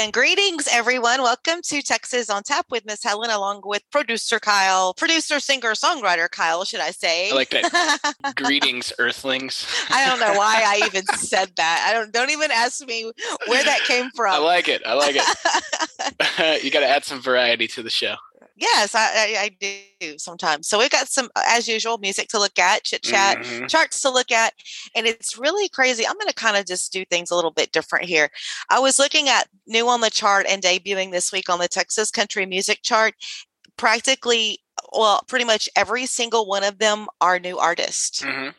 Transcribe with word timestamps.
And 0.00 0.14
greetings, 0.14 0.66
everyone. 0.72 1.20
Welcome 1.20 1.60
to 1.64 1.82
Texas 1.82 2.30
on 2.30 2.42
Tap 2.42 2.64
with 2.70 2.86
Miss 2.86 3.04
Helen, 3.04 3.28
along 3.28 3.60
with 3.66 3.82
producer 3.90 4.40
Kyle, 4.40 4.94
producer, 4.94 5.38
singer, 5.40 5.72
songwriter 5.72 6.30
Kyle, 6.30 6.64
should 6.64 6.80
I 6.80 6.90
say? 6.90 7.30
I 7.30 7.34
like 7.34 7.50
that. 7.50 8.14
greetings, 8.36 8.94
Earthlings. 8.98 9.66
I 9.90 10.06
don't 10.06 10.18
know 10.18 10.32
why 10.38 10.62
I 10.64 10.86
even 10.86 11.04
said 11.04 11.50
that. 11.56 11.86
I 11.86 11.92
don't. 11.92 12.10
Don't 12.12 12.30
even 12.30 12.50
ask 12.50 12.80
me 12.86 13.12
where 13.46 13.62
that 13.62 13.80
came 13.86 14.10
from. 14.12 14.32
I 14.32 14.38
like 14.38 14.68
it. 14.68 14.80
I 14.86 14.94
like 14.94 15.16
it. 15.16 16.64
you 16.64 16.70
got 16.70 16.80
to 16.80 16.88
add 16.88 17.04
some 17.04 17.20
variety 17.20 17.66
to 17.68 17.82
the 17.82 17.90
show. 17.90 18.16
Yes, 18.56 18.94
I, 18.94 19.36
I, 19.38 19.50
do 20.00 20.18
sometimes. 20.18 20.68
So 20.68 20.78
we've 20.78 20.90
got 20.90 21.08
some, 21.08 21.28
as 21.36 21.68
usual, 21.68 21.98
music 21.98 22.28
to 22.28 22.38
look 22.38 22.58
at, 22.58 22.84
chit 22.84 23.02
chat, 23.02 23.38
mm-hmm. 23.38 23.66
charts 23.66 24.00
to 24.02 24.10
look 24.10 24.30
at. 24.30 24.54
And 24.94 25.06
it's 25.06 25.38
really 25.38 25.68
crazy. 25.68 26.06
I'm 26.06 26.14
going 26.14 26.28
to 26.28 26.34
kind 26.34 26.56
of 26.56 26.66
just 26.66 26.92
do 26.92 27.04
things 27.04 27.30
a 27.30 27.34
little 27.34 27.50
bit 27.50 27.72
different 27.72 28.06
here. 28.06 28.30
I 28.70 28.78
was 28.78 28.98
looking 28.98 29.28
at 29.28 29.48
new 29.66 29.88
on 29.88 30.00
the 30.00 30.10
chart 30.10 30.46
and 30.48 30.62
debuting 30.62 31.10
this 31.10 31.32
week 31.32 31.48
on 31.48 31.58
the 31.58 31.68
Texas 31.68 32.10
Country 32.10 32.46
Music 32.46 32.80
Chart. 32.82 33.14
Practically, 33.76 34.58
well, 34.92 35.22
pretty 35.26 35.44
much 35.44 35.68
every 35.76 36.06
single 36.06 36.46
one 36.46 36.64
of 36.64 36.78
them 36.78 37.06
are 37.20 37.38
new 37.38 37.58
artists. 37.58 38.22
Mm-hmm 38.22 38.50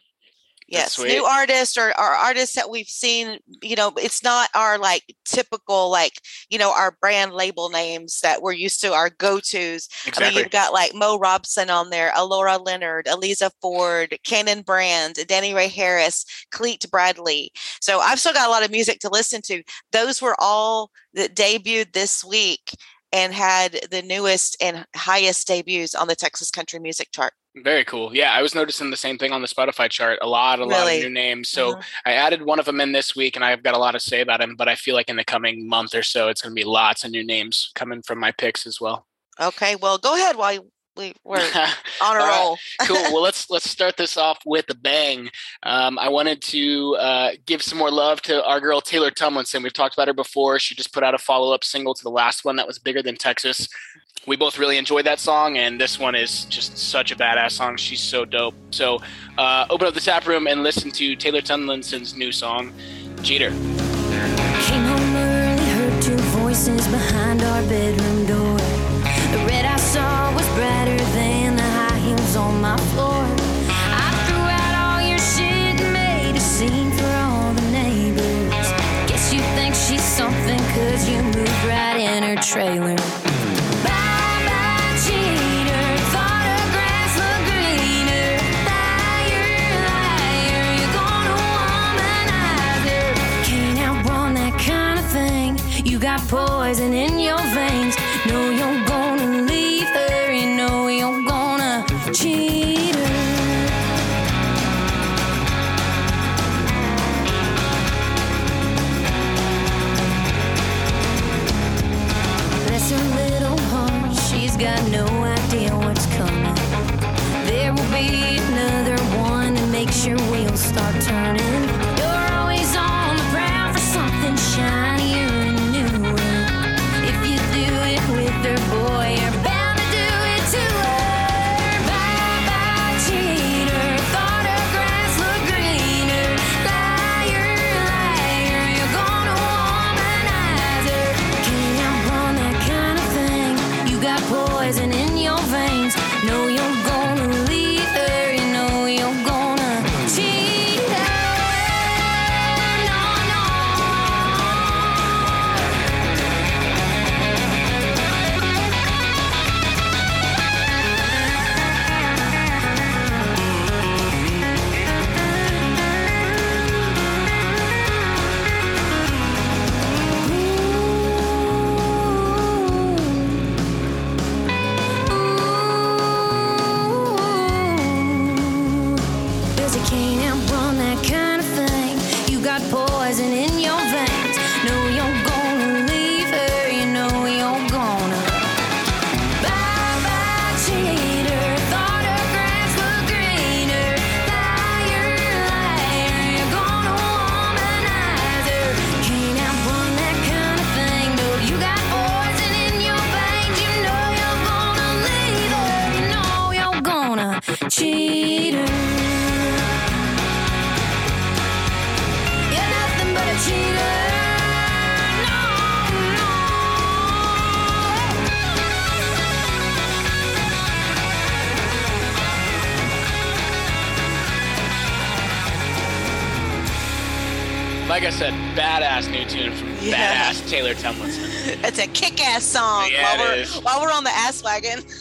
yes 0.71 0.97
new 0.97 1.25
artists 1.25 1.77
or, 1.77 1.89
or 1.89 2.15
artists 2.15 2.55
that 2.55 2.69
we've 2.69 2.87
seen 2.87 3.37
you 3.61 3.75
know 3.75 3.91
it's 3.97 4.23
not 4.23 4.49
our 4.55 4.77
like 4.77 5.03
typical 5.25 5.89
like 5.89 6.13
you 6.49 6.57
know 6.57 6.73
our 6.73 6.95
brand 7.01 7.33
label 7.33 7.69
names 7.69 8.19
that 8.21 8.41
we're 8.41 8.51
used 8.53 8.81
to 8.81 8.93
our 8.93 9.09
go-to's. 9.09 9.87
Exactly. 10.05 10.25
i 10.25 10.29
mean 10.29 10.39
you've 10.39 10.51
got 10.51 10.73
like 10.73 10.93
mo 10.95 11.19
robson 11.19 11.69
on 11.69 11.89
there 11.89 12.11
alora 12.15 12.57
leonard 12.57 13.07
eliza 13.07 13.51
ford 13.61 14.17
cannon 14.23 14.61
brand 14.61 15.15
danny 15.27 15.53
ray 15.53 15.67
harris 15.67 16.25
cleet 16.51 16.89
bradley. 16.89 17.51
So 17.79 17.99
i've 17.99 18.19
still 18.19 18.33
got 18.33 18.47
a 18.47 18.51
lot 18.51 18.63
of 18.63 18.71
music 18.71 18.99
to 18.99 19.09
listen 19.09 19.41
to. 19.43 19.63
Those 19.91 20.21
were 20.21 20.35
all 20.39 20.91
that 21.13 21.35
debuted 21.35 21.93
this 21.93 22.23
week 22.23 22.73
and 23.11 23.33
had 23.33 23.79
the 23.91 24.01
newest 24.01 24.55
and 24.61 24.85
highest 24.95 25.47
debuts 25.47 25.95
on 25.95 26.07
the 26.07 26.15
texas 26.15 26.51
country 26.51 26.79
music 26.79 27.09
chart 27.11 27.33
very 27.55 27.83
cool. 27.83 28.15
Yeah, 28.15 28.31
I 28.31 28.41
was 28.41 28.55
noticing 28.55 28.89
the 28.89 28.97
same 28.97 29.17
thing 29.17 29.33
on 29.33 29.41
the 29.41 29.47
Spotify 29.47 29.89
chart. 29.89 30.19
A 30.21 30.27
lot, 30.27 30.59
a 30.59 30.61
really? 30.63 30.73
lot 30.73 30.93
of 30.95 30.99
new 31.03 31.09
names. 31.09 31.49
So 31.49 31.73
mm-hmm. 31.73 31.81
I 32.05 32.13
added 32.13 32.41
one 32.41 32.59
of 32.59 32.65
them 32.65 32.79
in 32.79 32.91
this 32.91 33.15
week, 33.15 33.35
and 33.35 33.43
I've 33.43 33.63
got 33.63 33.75
a 33.75 33.79
lot 33.79 33.91
to 33.91 33.99
say 33.99 34.21
about 34.21 34.41
him. 34.41 34.55
But 34.55 34.67
I 34.67 34.75
feel 34.75 34.95
like 34.95 35.09
in 35.09 35.17
the 35.17 35.25
coming 35.25 35.67
month 35.67 35.93
or 35.93 36.03
so, 36.03 36.29
it's 36.29 36.41
going 36.41 36.55
to 36.55 36.59
be 36.59 36.65
lots 36.65 37.03
of 37.03 37.11
new 37.11 37.25
names 37.25 37.71
coming 37.75 38.01
from 38.01 38.19
my 38.19 38.31
picks 38.31 38.65
as 38.65 38.79
well. 38.79 39.05
Okay, 39.39 39.75
well, 39.75 39.97
go 39.97 40.15
ahead 40.15 40.35
while 40.35 40.65
we 40.95 41.13
we're 41.23 41.37
on 42.03 42.15
a 42.15 42.19
roll. 42.19 42.57
cool. 42.81 43.01
Well, 43.13 43.21
let's 43.21 43.49
let's 43.49 43.69
start 43.77 43.97
this 43.97 44.17
off 44.17 44.39
with 44.45 44.69
a 44.69 44.75
bang. 44.75 45.29
Um, 45.63 45.97
I 45.97 46.09
wanted 46.09 46.41
to 46.43 46.95
uh, 46.99 47.31
give 47.45 47.61
some 47.61 47.77
more 47.77 47.91
love 47.91 48.21
to 48.23 48.43
our 48.45 48.59
girl 48.59 48.81
Taylor 48.81 49.11
Tumlinson. 49.11 49.63
We've 49.63 49.73
talked 49.73 49.95
about 49.95 50.07
her 50.07 50.13
before. 50.13 50.59
She 50.59 50.75
just 50.75 50.93
put 50.93 51.03
out 51.03 51.13
a 51.13 51.17
follow 51.17 51.53
up 51.53 51.63
single 51.63 51.93
to 51.93 52.03
the 52.03 52.11
last 52.11 52.45
one 52.45 52.55
that 52.57 52.67
was 52.67 52.79
bigger 52.79 53.01
than 53.01 53.15
Texas 53.15 53.67
we 54.27 54.35
both 54.35 54.59
really 54.59 54.77
enjoyed 54.77 55.05
that 55.05 55.19
song, 55.19 55.57
and 55.57 55.79
this 55.79 55.97
one 55.99 56.15
is 56.15 56.45
just 56.45 56.77
such 56.77 57.11
a 57.11 57.15
badass 57.15 57.51
song. 57.51 57.75
She's 57.77 58.01
so 58.01 58.25
dope. 58.25 58.53
So, 58.69 58.99
uh, 59.37 59.65
open 59.69 59.87
up 59.87 59.93
the 59.93 59.99
tap 59.99 60.27
room 60.27 60.47
and 60.47 60.63
listen 60.63 60.91
to 60.91 61.15
Taylor 61.15 61.41
Tumlinson's 61.41 62.15
new 62.15 62.31
song, 62.31 62.71
Cheater. 63.23 63.49
Came 63.49 64.83
home 64.83 65.15
early, 65.15 65.65
heard 65.65 66.01
two 66.01 66.17
voices 66.17 66.87
behind 66.87 67.41
our 67.41 67.61
bedroom 67.63 68.20
trailer. 82.51 83.20
Like 228.01 228.13
I 228.13 228.17
said, 228.17 228.33
badass 228.57 229.11
new 229.11 229.23
tune 229.25 229.53
from 229.53 229.75
Yeah. 229.79 230.31
badass 230.31 230.49
Taylor 230.49 230.73
Tumlinson. 230.73 231.63
It's 231.67 231.77
a 231.77 231.85
kick-ass 231.85 232.43
song. 232.43 232.89
Yeah, 232.91 233.15
while, 233.15 233.27
we're, 233.27 233.45
while 233.61 233.81
we're 233.81 233.91
on 233.91 234.03
the 234.03 234.09
ass 234.09 234.43
wagon. 234.43 234.81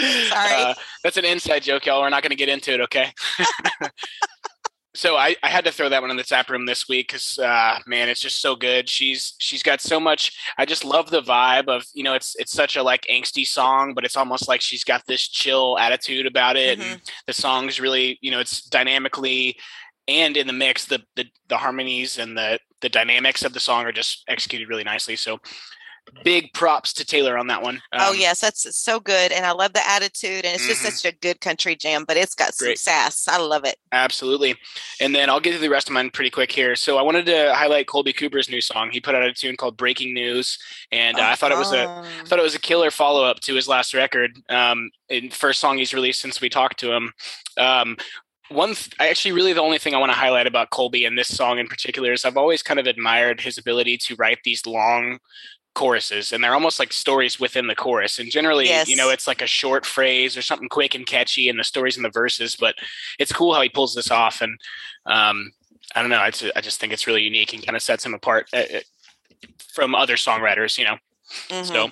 Uh, 0.00 0.74
that's 1.04 1.16
an 1.16 1.24
inside 1.24 1.62
joke, 1.62 1.86
y'all. 1.86 2.00
We're 2.00 2.08
not 2.08 2.24
going 2.24 2.30
to 2.30 2.36
get 2.36 2.48
into 2.48 2.74
it, 2.74 2.80
okay? 2.80 3.12
so 4.94 5.16
I, 5.16 5.36
I 5.44 5.48
had 5.48 5.64
to 5.64 5.72
throw 5.72 5.88
that 5.88 6.02
one 6.02 6.10
in 6.10 6.16
the 6.16 6.24
tap 6.24 6.50
room 6.50 6.66
this 6.66 6.88
week 6.88 7.08
because 7.08 7.38
uh, 7.38 7.78
man, 7.86 8.08
it's 8.08 8.20
just 8.20 8.42
so 8.42 8.56
good. 8.56 8.88
She's 8.88 9.34
she's 9.38 9.62
got 9.62 9.80
so 9.80 9.98
much. 9.98 10.36
I 10.58 10.66
just 10.66 10.84
love 10.84 11.10
the 11.10 11.22
vibe 11.22 11.68
of 11.68 11.84
you 11.94 12.02
know 12.02 12.14
it's 12.14 12.34
it's 12.36 12.52
such 12.52 12.76
a 12.76 12.82
like 12.82 13.06
angsty 13.10 13.46
song, 13.46 13.94
but 13.94 14.04
it's 14.04 14.16
almost 14.16 14.48
like 14.48 14.60
she's 14.60 14.84
got 14.84 15.06
this 15.06 15.26
chill 15.28 15.78
attitude 15.78 16.26
about 16.26 16.56
it, 16.56 16.78
and 16.78 17.00
the 17.26 17.32
song's 17.32 17.80
really 17.80 18.18
you 18.20 18.30
know 18.30 18.40
it's 18.40 18.62
dynamically 18.68 19.56
and 20.08 20.36
in 20.36 20.46
the 20.46 20.52
mix 20.52 20.84
the 20.86 21.00
the, 21.16 21.24
the 21.48 21.56
harmonies 21.56 22.18
and 22.18 22.36
the 22.36 22.58
the 22.80 22.88
dynamics 22.88 23.44
of 23.44 23.52
the 23.52 23.60
song 23.60 23.84
are 23.84 23.92
just 23.92 24.24
executed 24.28 24.68
really 24.68 24.84
nicely. 24.84 25.14
So 25.16 25.38
big 26.24 26.52
props 26.52 26.92
to 26.92 27.04
Taylor 27.04 27.38
on 27.38 27.46
that 27.46 27.62
one. 27.62 27.80
oh 27.92 28.10
Um, 28.10 28.16
yes, 28.18 28.40
that's 28.40 28.76
so 28.76 28.98
good, 28.98 29.30
and 29.30 29.46
I 29.46 29.52
love 29.52 29.72
the 29.72 29.88
attitude, 29.88 30.44
and 30.44 30.52
it's 30.56 30.66
just 30.66 30.82
Mhm. 30.82 30.90
such 30.90 31.12
a 31.12 31.16
good 31.16 31.40
country 31.40 31.76
jam. 31.76 32.04
But 32.04 32.16
it's 32.16 32.34
got 32.34 32.54
some 32.54 32.66
Great. 32.66 32.80
sass. 32.80 33.28
I 33.28 33.36
love 33.36 33.64
it. 33.64 33.76
Absolutely. 33.92 34.56
And 35.00 35.14
then 35.14 35.30
I'll 35.30 35.38
get 35.38 35.52
to 35.52 35.58
the 35.58 35.70
rest 35.70 35.86
of 35.88 35.92
mine 35.94 36.10
pretty 36.10 36.30
quick 36.30 36.50
here. 36.50 36.74
So 36.74 36.98
I 36.98 37.02
wanted 37.02 37.24
to 37.26 37.54
highlight 37.54 37.86
Kolby 37.86 38.16
Cooper's 38.16 38.48
new 38.50 38.60
song. 38.60 38.90
He 38.90 39.00
put 39.00 39.14
out 39.14 39.22
a 39.22 39.32
tune 39.32 39.56
called 39.56 39.76
Breaking 39.76 40.12
News. 40.12 40.58
And 40.90 41.20
uh, 41.20 41.22
I 41.22 41.36
thought 41.36 41.52
it 41.52 41.58
was 41.58 41.72
a 41.72 41.88
Um, 41.88 42.26
thought 42.26 42.40
it 42.40 42.42
was 42.42 42.56
a 42.56 42.60
killer 42.60 42.90
follow 42.90 43.24
up 43.24 43.38
to 43.42 43.54
his 43.54 43.68
last 43.68 43.94
record. 43.94 44.36
Um, 44.48 44.90
and 45.08 45.32
first 45.32 45.60
song 45.60 45.78
he's 45.78 45.94
released 45.94 46.20
since 46.20 46.40
we 46.40 46.48
talked 46.48 46.80
to 46.80 46.92
him. 46.92 47.12
Um, 47.56 47.96
one, 48.52 48.74
th- 48.74 48.90
actually, 48.98 49.32
really, 49.32 49.52
the 49.52 49.60
only 49.60 49.78
thing 49.78 49.94
I 49.94 49.98
want 49.98 50.12
to 50.12 50.18
highlight 50.18 50.46
about 50.46 50.70
Kolby 50.70 51.06
and 51.06 51.16
this 51.18 51.34
song 51.34 51.58
in 51.58 51.66
particular 51.66 52.12
is 52.12 52.24
I've 52.24 52.36
always 52.36 52.62
kind 52.62 52.78
of 52.80 52.86
admired 52.86 53.40
his 53.40 53.58
ability 53.58 53.96
to 53.98 54.14
write 54.16 54.38
these 54.44 54.66
long 54.66 55.18
choruses, 55.74 56.32
and 56.32 56.44
they're 56.44 56.54
almost 56.54 56.78
like 56.78 56.92
stories 56.92 57.40
within 57.40 57.66
the 57.66 57.74
chorus. 57.74 58.18
And 58.18 58.30
generally, 58.30 58.68
you 58.88 58.96
know, 58.96 59.10
it's 59.10 59.26
like 59.26 59.40
a 59.42 59.46
short 59.46 59.86
phrase 59.86 60.36
or 60.36 60.42
something 60.42 60.68
quick 60.68 60.94
and 60.94 61.06
catchy, 61.06 61.48
and 61.48 61.58
the 61.58 61.64
stories 61.64 61.96
in 61.96 62.02
the 62.02 62.10
verses. 62.10 62.56
But 62.56 62.74
it's 63.18 63.32
cool 63.32 63.54
how 63.54 63.62
he 63.62 63.68
pulls 63.68 63.94
this 63.94 64.10
off, 64.10 64.42
and 64.42 64.58
um, 65.06 65.50
I 65.94 66.00
don't 66.00 66.10
know, 66.10 66.20
I 66.20 66.30
just 66.60 66.80
think 66.80 66.92
it's 66.92 67.06
really 67.06 67.22
unique 67.22 67.52
and 67.54 67.64
kind 67.64 67.76
of 67.76 67.82
sets 67.82 68.04
him 68.04 68.14
apart 68.14 68.48
uh, 68.52 68.58
uh, 68.76 68.80
from 69.74 69.94
other 69.94 70.16
songwriters. 70.16 70.78
You 70.78 70.84
know. 70.84 70.96
mhm. 71.48 71.64
So, 71.66 71.90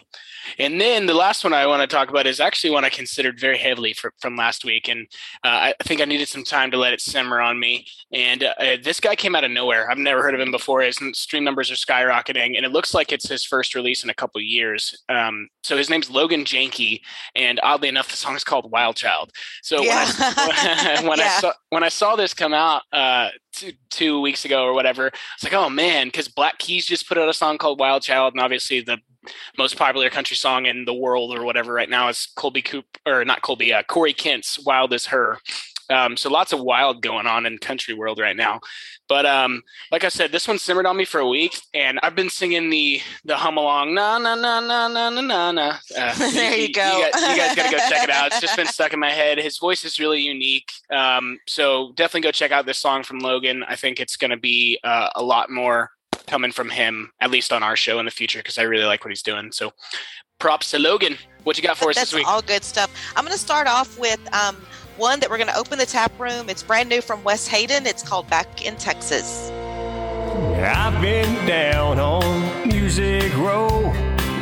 and 0.58 0.80
then 0.80 1.06
the 1.06 1.14
last 1.14 1.44
one 1.44 1.52
I 1.52 1.66
want 1.66 1.82
to 1.82 1.86
talk 1.86 2.10
about 2.10 2.26
is 2.26 2.40
actually 2.40 2.70
one 2.70 2.84
I 2.84 2.88
considered 2.88 3.38
very 3.40 3.58
heavily 3.58 3.92
for, 3.92 4.12
from 4.20 4.36
last 4.36 4.64
week, 4.64 4.88
and 4.88 5.06
uh, 5.44 5.72
I 5.72 5.74
think 5.84 6.00
I 6.00 6.04
needed 6.04 6.28
some 6.28 6.44
time 6.44 6.70
to 6.70 6.76
let 6.76 6.92
it 6.92 7.00
simmer 7.00 7.40
on 7.40 7.58
me. 7.60 7.86
And 8.12 8.42
uh, 8.42 8.54
this 8.82 9.00
guy 9.00 9.14
came 9.16 9.34
out 9.34 9.44
of 9.44 9.50
nowhere. 9.50 9.90
I've 9.90 9.98
never 9.98 10.22
heard 10.22 10.34
of 10.34 10.40
him 10.40 10.50
before. 10.50 10.80
His 10.82 10.98
stream 11.14 11.44
numbers 11.44 11.70
are 11.70 11.74
skyrocketing, 11.74 12.56
and 12.56 12.64
it 12.66 12.72
looks 12.72 12.94
like 12.94 13.12
it's 13.12 13.28
his 13.28 13.44
first 13.44 13.74
release 13.74 14.04
in 14.04 14.10
a 14.10 14.14
couple 14.14 14.40
years. 14.40 14.94
Um, 15.08 15.48
so 15.62 15.76
his 15.76 15.90
name's 15.90 16.10
Logan 16.10 16.44
Jahnke, 16.44 17.00
and 17.34 17.60
oddly 17.62 17.88
enough, 17.88 18.10
the 18.10 18.16
song 18.16 18.34
is 18.36 18.44
called 18.44 18.70
Wild 18.70 18.96
Child. 18.96 19.30
So 19.62 19.80
when 19.80 19.90
I, 19.98 21.02
when 21.08 21.20
I 21.20 21.24
Yeah. 21.24 21.38
saw 21.40 21.52
when 21.70 21.82
I 21.84 21.88
saw 21.88 22.16
this 22.16 22.34
come 22.34 22.52
out 22.54 22.82
uh, 22.92 23.28
two, 23.52 23.72
two 23.90 24.20
weeks 24.20 24.44
ago 24.44 24.64
or 24.64 24.72
whatever, 24.74 25.06
I 25.06 25.10
was 25.40 25.44
like, 25.44 25.52
oh 25.54 25.70
man, 25.70 26.08
because 26.08 26.28
Black 26.28 26.58
Keys 26.58 26.86
just 26.86 27.08
put 27.08 27.18
out 27.18 27.28
a 27.28 27.32
song 27.34 27.58
called 27.58 27.78
Wild 27.78 28.02
Child, 28.02 28.34
and 28.34 28.40
obviously 28.40 28.80
the 28.80 28.98
most 29.58 29.76
popular 29.76 30.10
country 30.10 30.36
song 30.36 30.66
in 30.66 30.84
the 30.84 30.94
world 30.94 31.36
or 31.36 31.44
whatever 31.44 31.72
right 31.72 31.90
now 31.90 32.08
is 32.08 32.28
Kolby 32.36 32.64
Coop 32.64 32.84
or 33.06 33.24
not 33.24 33.42
Kolby, 33.42 33.72
uh, 33.72 33.82
Corey 33.82 34.12
Kent's 34.12 34.58
"Wild 34.64 34.92
as 34.92 35.06
Her." 35.06 35.38
Um, 35.90 36.16
so 36.16 36.30
lots 36.30 36.52
of 36.52 36.60
wild 36.60 37.02
going 37.02 37.26
on 37.26 37.46
in 37.46 37.58
country 37.58 37.94
world 37.94 38.20
right 38.20 38.36
now. 38.36 38.60
But 39.08 39.26
um, 39.26 39.62
like 39.90 40.04
I 40.04 40.08
said, 40.08 40.30
this 40.30 40.46
one 40.46 40.58
simmered 40.58 40.86
on 40.86 40.96
me 40.96 41.04
for 41.04 41.18
a 41.18 41.26
week, 41.26 41.60
and 41.74 41.98
I've 42.04 42.14
been 42.14 42.30
singing 42.30 42.70
the 42.70 43.00
the 43.24 43.36
hum 43.36 43.58
along 43.58 43.92
na 43.94 44.18
na 44.18 44.36
na 44.36 44.60
na 44.60 44.86
na 44.86 45.10
na 45.10 45.20
na 45.20 45.52
na. 45.52 45.76
Uh, 45.96 46.30
There 46.32 46.56
you 46.56 46.72
go. 46.72 46.98
You, 46.98 47.10
guys, 47.10 47.22
you 47.22 47.36
guys 47.36 47.56
got 47.56 47.64
to 47.64 47.76
go 47.76 47.78
check 47.88 48.04
it 48.04 48.10
out. 48.10 48.28
It's 48.28 48.40
just 48.40 48.56
been 48.56 48.66
stuck 48.68 48.92
in 48.92 49.00
my 49.00 49.10
head. 49.10 49.38
His 49.38 49.58
voice 49.58 49.84
is 49.84 49.98
really 49.98 50.20
unique. 50.20 50.70
Um, 50.90 51.40
so 51.48 51.92
definitely 51.96 52.20
go 52.20 52.30
check 52.30 52.52
out 52.52 52.66
this 52.66 52.78
song 52.78 53.02
from 53.02 53.18
Logan. 53.18 53.64
I 53.66 53.74
think 53.74 53.98
it's 53.98 54.16
going 54.16 54.30
to 54.30 54.36
be 54.36 54.78
uh, 54.84 55.08
a 55.16 55.22
lot 55.24 55.50
more 55.50 55.90
coming 56.30 56.52
from 56.52 56.70
him, 56.70 57.10
at 57.20 57.30
least 57.30 57.52
on 57.52 57.62
our 57.62 57.76
show 57.76 57.98
in 57.98 58.04
the 58.06 58.10
future, 58.10 58.38
because 58.38 58.56
I 58.56 58.62
really 58.62 58.84
like 58.84 59.04
what 59.04 59.10
he's 59.10 59.22
doing. 59.22 59.52
So 59.52 59.72
props 60.38 60.70
to 60.70 60.78
Logan. 60.78 61.16
What 61.44 61.56
you 61.56 61.62
got 61.62 61.76
for 61.76 61.90
us 61.90 61.96
That's 61.96 62.10
this 62.10 62.18
week? 62.18 62.26
all 62.28 62.42
good 62.42 62.64
stuff. 62.64 62.90
I'm 63.16 63.24
going 63.24 63.36
to 63.36 63.38
start 63.38 63.66
off 63.66 63.98
with 63.98 64.20
um, 64.34 64.56
one 64.96 65.20
that 65.20 65.28
we're 65.30 65.38
going 65.38 65.48
to 65.48 65.56
open 65.56 65.78
the 65.78 65.86
tap 65.86 66.18
room. 66.18 66.48
It's 66.48 66.62
brand 66.62 66.88
new 66.88 67.00
from 67.00 67.22
Wes 67.24 67.46
Hayden. 67.46 67.86
It's 67.86 68.02
called 68.02 68.28
Back 68.28 68.64
in 68.64 68.76
Texas. 68.76 69.50
I've 69.50 71.00
been 71.00 71.46
down 71.46 71.98
on 71.98 72.68
Music 72.68 73.34
Row 73.36 73.68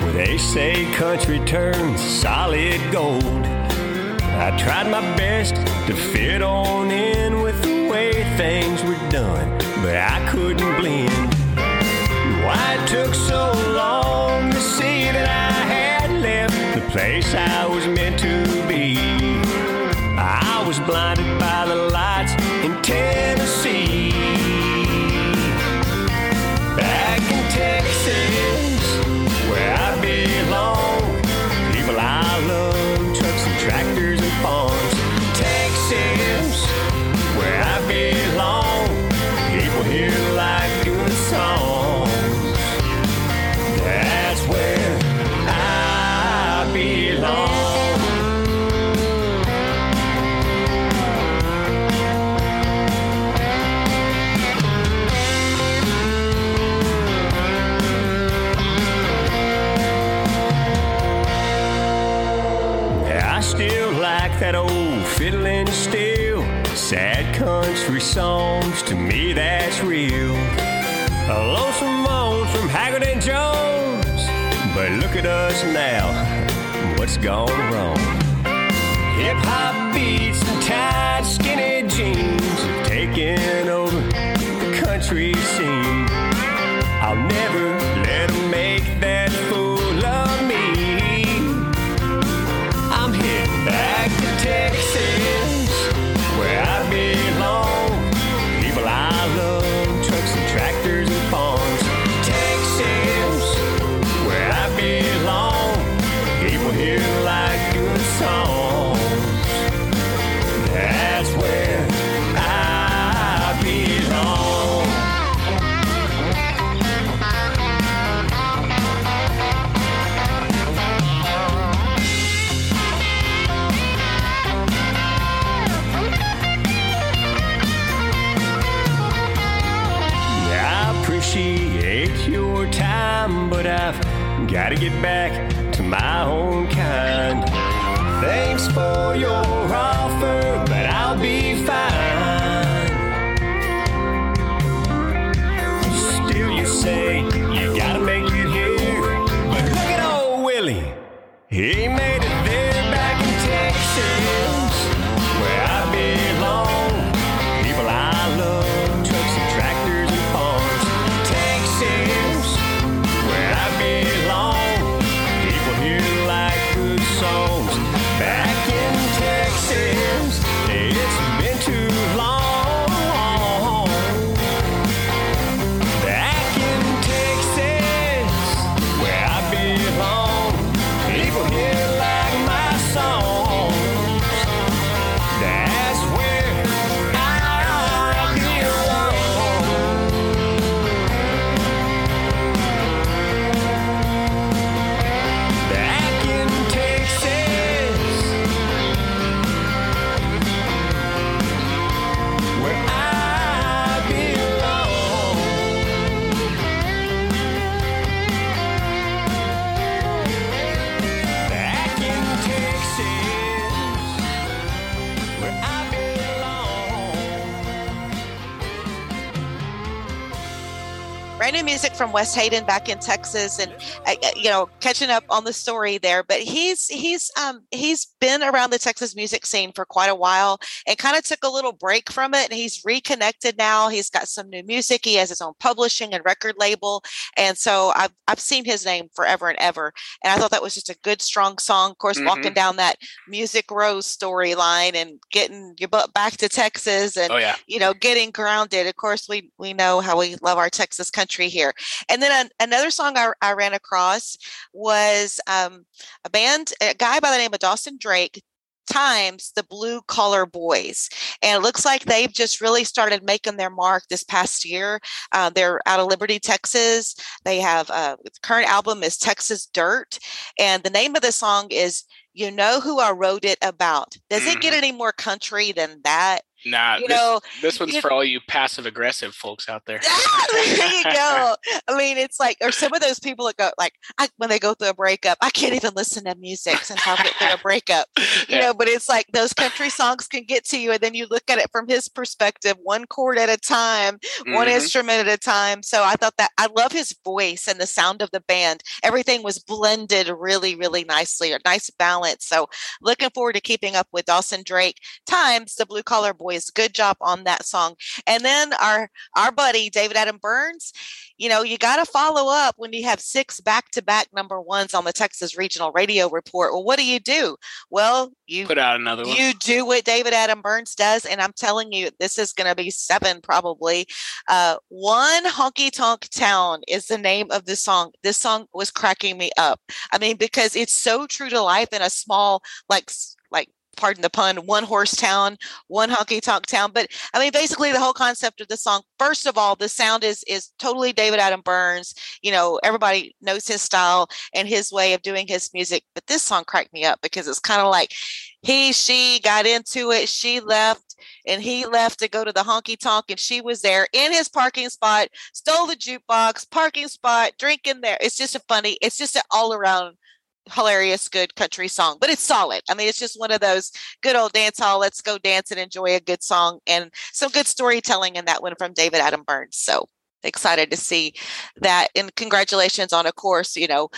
where 0.01 0.13
they 0.13 0.39
say 0.39 0.91
country 0.95 1.39
turns 1.41 2.01
solid 2.01 2.81
gold. 2.93 3.23
I 3.25 4.57
tried 4.59 4.91
my 4.91 5.01
best 5.17 5.55
to 5.87 5.95
fit 5.95 6.43
on 6.43 6.91
in 6.91 7.41
with 7.41 7.61
the 7.63 7.89
way 7.89 8.13
things 8.37 8.83
were 8.85 9.11
done, 9.11 9.59
but 9.83 9.97
I 9.97 10.29
couldn't 10.31 10.77
blend. 10.81 11.28
Took 12.89 13.15
so 13.15 13.53
long 13.77 14.51
to 14.51 14.59
see 14.59 15.13
that 15.13 15.29
I 15.29 15.53
had 15.75 16.11
left 16.23 16.57
the 16.75 16.81
place 16.91 17.35
I 17.35 17.67
was 17.67 17.87
meant 17.87 18.19
to 18.21 18.47
be. 18.67 18.97
I 20.17 20.65
was 20.67 20.81
blinded 20.81 21.39
by 21.39 21.67
the 21.67 21.77
lights 21.77 22.33
in 22.65 22.81
Tennessee. 22.81 24.13
Back 26.79 27.21
in 27.31 27.45
Texas, 27.53 28.81
where 29.51 29.75
I 29.77 30.01
belong. 30.01 31.21
People 31.75 32.01
I 32.01 32.25
love, 32.49 33.19
trucks 33.19 33.45
and 33.49 33.59
tractors 33.61 34.19
and 34.23 34.33
farms. 34.43 34.95
Texas, 35.37 36.65
where 37.37 37.61
I 37.63 37.77
belong. 37.87 38.89
People 39.53 39.83
here 39.83 40.38
songs, 68.79 68.89
to 68.89 68.95
me 68.97 69.33
that's 69.33 69.83
real. 69.83 70.35
A 71.31 71.53
lonesome 71.55 72.03
moan 72.03 72.47
from 72.49 72.69
Haggard 72.69 73.03
and 73.05 73.21
Jones. 73.21 74.27
But 74.75 74.93
look 74.93 75.17
at 75.17 75.27
us 75.27 75.65
now, 75.65 76.13
what's 76.99 77.17
gone 77.17 77.49
wrong? 77.73 77.99
Hip 79.17 79.37
hop 79.39 79.95
beats 79.95 80.43
and 80.49 80.63
tight 80.63 81.23
skinny 81.23 81.89
jeans 81.89 82.43
have 82.43 82.87
taken 82.87 83.69
over 83.69 83.78
give 134.89 135.03
back 135.03 135.73
to 135.73 135.83
my 135.83 136.23
own 136.23 136.67
kind. 136.69 137.45
Thanks 138.23 138.67
for 138.69 139.15
your 139.15 139.45
offer, 139.75 140.65
but 140.67 140.87
I'll 140.87 141.21
be 141.21 141.63
fine. 141.65 142.89
Still, 145.93 146.51
you 146.51 146.67
say 146.67 147.21
you 147.21 147.77
gotta 147.77 148.01
make 148.01 148.25
it 148.25 148.49
here, 148.51 149.27
but 149.51 149.65
look 149.65 149.91
at 149.95 150.01
old 150.11 150.45
Willie. 150.45 150.93
He 151.49 151.89
from 222.09 222.15
Wes 222.15 222.35
Hayden 222.35 222.65
back 222.65 222.89
in 222.89 222.99
Texas, 222.99 223.59
and 223.59 223.71
uh, 224.07 224.15
uh, 224.23 224.31
you 224.35 224.49
know, 224.49 224.69
catching 224.81 225.11
up 225.11 225.25
on 225.29 225.45
the 225.45 225.53
story 225.53 225.99
there. 225.99 226.23
But 226.23 226.41
he's 226.41 226.87
he's 226.87 227.31
um 227.41 227.61
he's 227.71 228.07
been 228.21 228.43
around 228.43 228.71
the 228.71 228.79
Texas 228.79 229.15
music 229.15 229.45
scene 229.45 229.73
for 229.73 229.85
quite 229.85 230.09
a 230.09 230.15
while, 230.15 230.59
and 230.87 230.97
kind 230.97 231.17
of 231.17 231.25
took 231.25 231.45
a 231.45 231.51
little 231.51 231.73
break 231.73 232.11
from 232.11 232.35
it. 232.35 232.49
And 232.49 232.59
he's 232.59 232.83
reconnected 232.85 233.59
now. 233.59 233.89
He's 233.89 234.09
got 234.09 234.29
some 234.29 234.49
new 234.49 234.63
music. 234.65 235.05
He 235.05 235.15
has 235.17 235.29
his 235.29 235.41
own 235.41 235.53
publishing 235.61 236.15
and 236.15 236.25
record 236.25 236.55
label, 236.59 237.03
and 237.37 237.59
so 237.59 237.93
I've 237.95 238.13
I've 238.27 238.41
seen 238.41 238.65
his 238.65 238.87
name 238.87 239.09
forever 239.15 239.49
and 239.49 239.59
ever. 239.59 239.93
And 240.25 240.33
I 240.33 240.37
thought 240.37 240.51
that 240.53 240.63
was 240.63 240.75
just 240.75 240.91
a 240.91 240.99
good, 241.03 241.21
strong 241.21 241.59
song. 241.59 241.91
Of 241.91 241.99
course, 241.99 242.17
mm-hmm. 242.17 242.27
walking 242.27 242.55
down 242.55 242.77
that 242.77 242.97
Music 243.29 243.71
Rose 243.71 244.07
storyline 244.07 244.95
and 244.95 245.19
getting 245.31 245.75
your 245.79 245.89
butt 245.89 246.15
back 246.15 246.39
to 246.39 246.49
Texas, 246.49 247.19
and 247.19 247.31
oh, 247.33 247.37
yeah. 247.37 247.57
you 247.67 247.79
know, 247.79 247.93
getting 247.93 248.31
grounded. 248.31 248.87
Of 248.87 248.97
course, 248.97 249.29
we 249.29 249.51
we 249.59 249.75
know 249.75 250.01
how 250.01 250.19
we 250.19 250.37
love 250.41 250.57
our 250.57 250.71
Texas 250.71 251.11
country 251.11 251.49
here. 251.49 251.75
And 252.09 252.23
then 252.23 252.47
an, 252.47 252.51
another 252.61 252.91
song 252.91 253.17
I, 253.17 253.33
I, 253.41 253.53
ran 253.53 253.75
across 253.75 254.37
was 254.73 255.41
um, 255.47 255.85
a 256.25 256.31
band, 256.31 256.73
a 256.81 256.95
guy 256.95 257.21
by 257.21 257.31
the 257.31 257.39
name 257.39 257.53
of 257.53 257.61
Dawson 257.61 257.97
Drake 257.99 258.43
times 258.89 259.53
the 259.55 259.63
blue 259.63 260.01
collar 260.03 260.47
boys. 260.47 261.09
And 261.43 261.57
it 261.57 261.63
looks 261.63 261.85
like 261.85 262.05
they've 262.05 262.33
just 262.33 262.61
really 262.61 262.85
started 262.85 263.23
making 263.23 263.57
their 263.57 263.71
mark 263.71 264.05
this 264.09 264.25
past 264.25 264.65
year. 264.65 265.01
Uh, 265.33 265.51
they're 265.51 265.81
out 265.87 266.01
of 266.01 266.07
liberty 266.07 266.39
texas. 266.39 267.15
They 267.45 267.61
have 267.61 267.91
uh, 267.91 268.17
the 268.25 268.31
current 268.43 268.69
album 268.69 269.03
is 269.03 269.17
texas 269.17 269.67
dirt. 269.67 270.19
And 270.59 270.83
the 270.83 270.91
name 270.91 271.15
of 271.15 271.23
the 271.23 271.33
song 271.33 271.69
is 271.71 272.05
you 272.35 272.51
know 272.51 272.81
who 272.81 273.01
i 273.01 273.11
wrote 273.11 273.45
it 273.45 273.59
about. 273.63 274.17
Does 274.31 274.47
it 274.47 274.61
get 274.61 274.73
mm-hmm. 274.73 274.85
any 274.85 274.93
more 274.93 275.13
country 275.13 275.73
than 275.73 276.01
that 276.05 276.43
Nah, 276.71 276.97
you 276.97 277.09
this, 277.09 277.17
know, 277.17 277.41
this 277.63 277.81
one's 277.81 277.97
for 277.99 278.11
all 278.11 278.25
you 278.25 278.41
passive 278.49 278.87
aggressive 278.87 279.35
folks 279.35 279.69
out 279.69 279.83
there. 279.87 280.01
there 280.53 280.93
you 280.93 281.05
go. 281.05 281.57
I 281.89 281.97
mean, 281.97 282.19
it's 282.19 282.39
like, 282.39 282.57
or 282.61 282.73
some 282.73 282.93
of 282.93 283.01
those 283.01 283.19
people 283.19 283.47
that 283.47 283.57
go 283.57 283.71
like, 283.79 283.95
I, 284.19 284.29
when 284.37 284.49
they 284.51 284.59
go 284.59 284.75
through 284.75 284.91
a 284.91 284.95
breakup, 284.95 285.39
I 285.41 285.51
can't 285.51 285.75
even 285.75 285.93
listen 285.95 286.25
to 286.25 286.35
music 286.37 286.79
since 286.79 287.07
I 287.07 287.15
went 287.15 287.35
through 287.37 287.55
a 287.55 287.59
breakup. 287.59 288.07
You 288.49 288.57
yeah. 288.57 288.67
know, 288.67 288.75
but 288.75 288.89
it's 288.89 289.09
like 289.09 289.27
those 289.33 289.53
country 289.53 289.91
songs 289.91 290.27
can 290.27 290.45
get 290.45 290.65
to 290.67 290.79
you, 290.79 290.93
and 290.93 291.01
then 291.01 291.13
you 291.13 291.27
look 291.29 291.43
at 291.51 291.59
it 291.59 291.71
from 291.71 291.89
his 291.89 292.09
perspective, 292.09 292.77
one 292.83 293.05
chord 293.07 293.37
at 293.37 293.49
a 293.49 293.57
time, 293.57 294.19
mm-hmm. 294.19 294.55
one 294.55 294.69
instrument 294.69 295.27
at 295.27 295.35
a 295.35 295.37
time. 295.37 295.83
So 295.83 296.03
I 296.05 296.15
thought 296.15 296.37
that 296.39 296.51
I 296.57 296.69
love 296.75 296.93
his 296.93 297.15
voice 297.25 297.67
and 297.67 297.81
the 297.81 297.87
sound 297.87 298.23
of 298.23 298.31
the 298.31 298.41
band. 298.41 298.83
Everything 299.03 299.43
was 299.43 299.59
blended 299.59 300.29
really, 300.29 300.77
really 300.77 301.05
nicely, 301.05 301.53
a 301.53 301.59
nice 301.65 301.91
balance. 301.91 302.47
So 302.47 302.69
looking 303.03 303.31
forward 303.31 303.55
to 303.55 303.61
keeping 303.61 303.97
up 303.97 304.07
with 304.13 304.27
Dawson 304.27 304.63
Drake 304.65 305.01
times 305.27 305.75
the 305.75 305.87
blue 305.87 306.03
collar 306.03 306.33
boy 306.33 306.58
Good 306.67 306.95
job 306.95 307.17
on 307.21 307.45
that 307.45 307.65
song. 307.65 307.95
And 308.27 308.45
then 308.45 308.73
our 308.75 309.11
our 309.37 309.53
buddy 309.53 309.91
David 309.91 310.17
Adam 310.17 310.39
Byrnes, 310.41 310.93
you 311.37 311.49
know, 311.49 311.63
you 311.63 311.79
got 311.79 311.97
to 311.97 312.11
follow 312.11 312.53
up 312.53 312.75
when 312.79 312.93
you 312.93 313.05
have 313.05 313.21
six 313.21 313.61
back-to-back 313.61 314.29
number 314.33 314.61
ones 314.61 314.95
on 314.95 315.05
the 315.05 315.13
Texas 315.13 315.57
Regional 315.57 315.93
Radio 315.93 316.29
Report. 316.29 316.73
Well, 316.73 316.85
what 316.85 316.99
do 316.99 317.07
you 317.07 317.21
do? 317.21 317.57
Well, 317.91 318.33
you 318.47 318.67
put 318.67 318.79
out 318.79 318.97
another 318.97 319.25
one. 319.25 319.37
You 319.37 319.55
do 319.55 319.87
what 319.87 320.05
David 320.05 320.33
Adam 320.33 320.61
Byrnes 320.61 320.95
does, 320.95 321.25
and 321.25 321.41
I'm 321.41 321.53
telling 321.53 321.93
you, 321.93 322.11
this 322.19 322.39
is 322.39 322.53
going 322.53 322.69
to 322.69 322.75
be 322.75 322.91
seven 322.91 323.41
probably. 323.41 324.07
Uh, 324.49 324.77
one 324.89 325.45
honky 325.45 325.91
tonk 325.91 326.29
town 326.31 326.81
is 326.89 327.07
the 327.07 327.19
name 327.19 327.51
of 327.51 327.67
the 327.67 327.77
song. 327.77 328.13
This 328.23 328.37
song 328.37 328.67
was 328.73 328.91
cracking 328.91 329.39
me 329.39 329.51
up. 329.57 329.81
I 330.13 330.19
mean, 330.19 330.37
because 330.37 330.75
it's 330.75 330.93
so 330.95 331.27
true 331.27 331.51
to 331.51 331.63
life 331.63 331.93
in 331.93 332.03
a 332.03 332.11
small 332.11 332.63
like 332.89 333.11
like 333.51 333.69
pardon 333.99 334.23
the 334.23 334.31
pun, 334.31 334.57
one 334.59 334.85
horse 334.85 335.15
town, 335.15 335.57
one 335.89 336.11
honky 336.11 336.41
tonk 336.41 336.67
town. 336.67 336.91
But 336.93 337.09
I 337.35 337.39
mean, 337.39 337.53
basically 337.53 337.93
the 337.93 338.01
whole 338.01 338.13
concept 338.13 338.61
of 338.61 338.69
the 338.69 338.77
song, 338.77 339.03
first 339.19 339.47
of 339.47 339.59
all, 339.59 339.77
the 339.77 339.89
sound 339.89 340.25
is 340.25 340.43
is 340.47 340.71
totally 340.79 341.13
David 341.13 341.41
Adam 341.41 341.61
Byrnes. 341.61 342.15
You 342.43 342.53
know, 342.53 342.81
everybody 342.83 343.35
knows 343.43 343.67
his 343.67 343.83
style 343.83 344.29
and 344.55 344.69
his 344.69 344.93
way 344.93 345.13
of 345.13 345.23
doing 345.23 345.47
his 345.47 345.71
music. 345.75 346.05
But 346.15 346.27
this 346.27 346.43
song 346.43 346.65
cracked 346.65 346.93
me 346.93 347.05
up 347.05 347.21
because 347.23 347.49
it's 347.49 347.59
kind 347.59 347.81
of 347.81 347.91
like 347.91 348.13
he, 348.63 348.93
she 348.93 349.41
got 349.41 349.67
into 349.67 350.11
it, 350.11 350.29
she 350.29 350.61
left, 350.61 351.17
and 351.47 351.63
he 351.63 351.87
left 351.87 352.19
to 352.21 352.29
go 352.29 352.45
to 352.45 352.53
the 352.53 352.63
honky 352.63 352.99
tonk, 352.99 353.27
and 353.29 353.39
she 353.39 353.61
was 353.61 353.83
there 353.83 354.07
in 354.13 354.33
his 354.33 354.49
parking 354.49 354.89
spot, 354.89 355.29
stole 355.53 355.87
the 355.87 355.95
jukebox, 355.95 356.69
parking 356.71 357.09
spot, 357.09 357.53
drinking 357.59 358.01
there. 358.01 358.19
It's 358.21 358.37
just 358.37 358.57
a 358.57 358.61
funny, 358.69 358.99
it's 359.01 359.17
just 359.17 359.37
an 359.37 359.43
all 359.53 359.73
around 359.73 360.17
hilarious, 360.71 361.29
good 361.29 361.55
country 361.55 361.89
song, 361.89 362.19
but 362.21 362.31
it's 362.31 362.43
solid. 362.43 362.83
I 362.89 362.95
mean, 362.95 363.09
it's 363.09 363.19
just 363.19 363.39
one 363.39 363.51
of 363.51 363.61
those 363.61 363.93
good 364.23 364.37
old 364.37 364.53
dance 364.53 364.79
hall. 364.79 364.99
Let's 364.99 365.21
go 365.21 365.39
dance 365.39 365.71
and 365.71 365.81
enjoy 365.81 366.15
a 366.15 366.21
good 366.21 366.43
song 366.43 366.81
and 366.87 367.11
some 367.33 367.51
good 367.51 367.67
storytelling 367.67 368.37
in 368.37 368.45
that 368.47 368.63
one 368.63 368.75
from 368.77 368.93
David 368.93 369.21
Adam 369.21 369.43
Byrnes. 369.47 369.77
So 369.77 370.07
excited 370.43 370.91
to 370.91 370.97
see 370.97 371.35
that. 371.81 372.09
And 372.15 372.35
congratulations 372.35 373.13
on, 373.13 373.27
of 373.27 373.35
course, 373.35 373.77
you 373.77 373.89
know, 373.89 374.09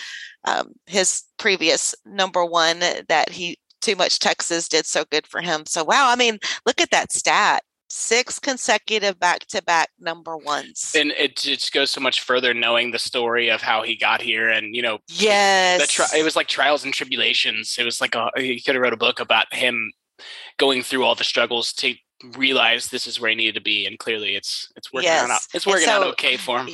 um, 0.45 0.73
his 0.87 1.23
previous 1.38 1.95
number 2.04 2.45
one 2.45 2.80
that 3.09 3.30
he 3.30 3.59
too 3.80 3.97
much 3.97 4.19
Texas 4.19 4.69
did 4.69 4.87
so 4.87 5.04
good 5.11 5.26
for 5.26 5.40
him. 5.40 5.64
So 5.66 5.85
wow, 5.85 6.11
I 6.11 6.16
mean, 6.16 6.38
look 6.66 6.80
at 6.80 6.90
that 6.90 7.12
stat 7.12 7.62
six 7.90 8.38
consecutive 8.38 9.18
back-to-back 9.18 9.90
number 9.99 10.37
ones. 10.37 10.92
And 10.94 11.12
it 11.18 11.37
just 11.37 11.73
goes 11.73 11.90
so 11.90 12.00
much 12.00 12.20
further 12.20 12.54
knowing 12.54 12.92
the 12.92 12.99
story 12.99 13.49
of 13.50 13.61
how 13.61 13.82
he 13.82 13.97
got 13.97 14.23
here 14.23 14.49
and 14.49 14.75
you 14.75 14.82
know 14.82 14.99
yes 15.09 15.88
tri- 15.88 16.06
it 16.16 16.23
was 16.23 16.37
like 16.37 16.47
trials 16.47 16.85
and 16.85 16.94
tribulations. 16.94 17.76
It 17.78 17.85
was 17.85 18.00
like 18.00 18.14
a 18.14 18.30
he 18.37 18.61
could 18.61 18.75
have 18.75 18.82
wrote 18.82 18.92
a 18.92 18.99
book 18.99 19.20
about 19.20 19.52
him 19.52 19.92
going 20.59 20.82
through 20.82 21.04
all 21.04 21.14
the 21.14 21.25
struggles 21.25 21.73
to 21.75 21.94
realize 22.37 22.89
this 22.89 23.07
is 23.07 23.21
where 23.21 23.31
he 23.31 23.37
needed 23.37 23.55
to 23.55 23.61
be 23.61 23.87
and 23.87 23.99
clearly 23.99 24.35
it's 24.37 24.71
it's 24.77 24.93
working 24.93 25.09
yes. 25.09 25.31
out 25.31 25.41
it's 25.55 25.67
working 25.67 25.87
so, 25.87 26.03
out 26.03 26.07
okay 26.07 26.37
for 26.37 26.59
him. 26.59 26.69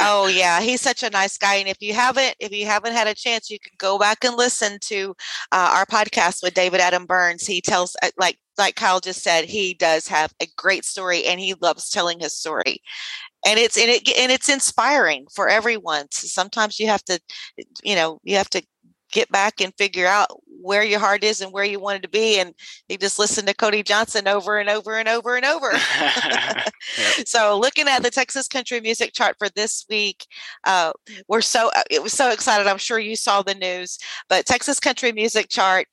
oh 0.00 0.26
yeah 0.26 0.60
he's 0.60 0.80
such 0.80 1.02
a 1.02 1.10
nice 1.10 1.36
guy 1.36 1.56
and 1.56 1.68
if 1.68 1.76
you 1.80 1.92
haven't 1.92 2.34
if 2.40 2.52
you 2.52 2.64
haven't 2.64 2.92
had 2.92 3.06
a 3.06 3.14
chance 3.14 3.50
you 3.50 3.58
can 3.58 3.72
go 3.78 3.98
back 3.98 4.24
and 4.24 4.36
listen 4.36 4.78
to 4.80 5.14
uh, 5.52 5.72
our 5.74 5.86
podcast 5.86 6.42
with 6.42 6.54
david 6.54 6.80
adam 6.80 7.06
byrnes. 7.06 7.46
He 7.46 7.60
tells 7.60 7.96
uh, 8.02 8.10
like 8.18 8.38
like 8.56 8.76
kyle 8.76 9.00
just 9.00 9.22
said 9.22 9.44
he 9.44 9.74
does 9.74 10.06
have 10.08 10.32
a 10.40 10.46
great 10.56 10.84
story 10.84 11.24
and 11.24 11.40
he 11.40 11.54
loves 11.60 11.90
telling 11.90 12.20
his 12.20 12.36
story. 12.36 12.82
And 13.46 13.58
it's 13.58 13.78
and 13.78 13.88
it 13.88 14.08
and 14.18 14.32
it's 14.32 14.48
inspiring 14.48 15.26
for 15.32 15.48
everyone. 15.48 16.06
Sometimes 16.10 16.80
you 16.80 16.88
have 16.88 17.04
to 17.04 17.20
you 17.82 17.94
know 17.94 18.20
you 18.24 18.36
have 18.36 18.50
to 18.50 18.62
get 19.10 19.30
back 19.30 19.60
and 19.60 19.74
figure 19.76 20.06
out 20.06 20.28
where 20.60 20.82
your 20.82 20.98
heart 20.98 21.22
is 21.24 21.40
and 21.40 21.52
where 21.52 21.64
you 21.64 21.78
wanted 21.80 22.02
to 22.02 22.08
be. 22.08 22.38
And 22.38 22.54
you 22.88 22.98
just 22.98 23.18
listen 23.18 23.46
to 23.46 23.54
Cody 23.54 23.82
Johnson 23.82 24.28
over 24.28 24.58
and 24.58 24.68
over 24.68 24.98
and 24.98 25.08
over 25.08 25.36
and 25.36 25.44
over. 25.44 25.72
yep. 26.00 26.72
So 27.26 27.58
looking 27.58 27.88
at 27.88 28.02
the 28.02 28.10
Texas 28.10 28.48
country 28.48 28.80
music 28.80 29.12
chart 29.12 29.36
for 29.38 29.48
this 29.50 29.84
week, 29.88 30.26
uh, 30.64 30.92
we're 31.28 31.40
so, 31.40 31.70
uh, 31.76 31.82
it 31.90 32.02
was 32.02 32.12
so 32.12 32.30
excited. 32.30 32.66
I'm 32.66 32.78
sure 32.78 32.98
you 32.98 33.16
saw 33.16 33.42
the 33.42 33.54
news, 33.54 33.98
but 34.28 34.46
Texas 34.46 34.80
country 34.80 35.12
music 35.12 35.48
chart 35.48 35.86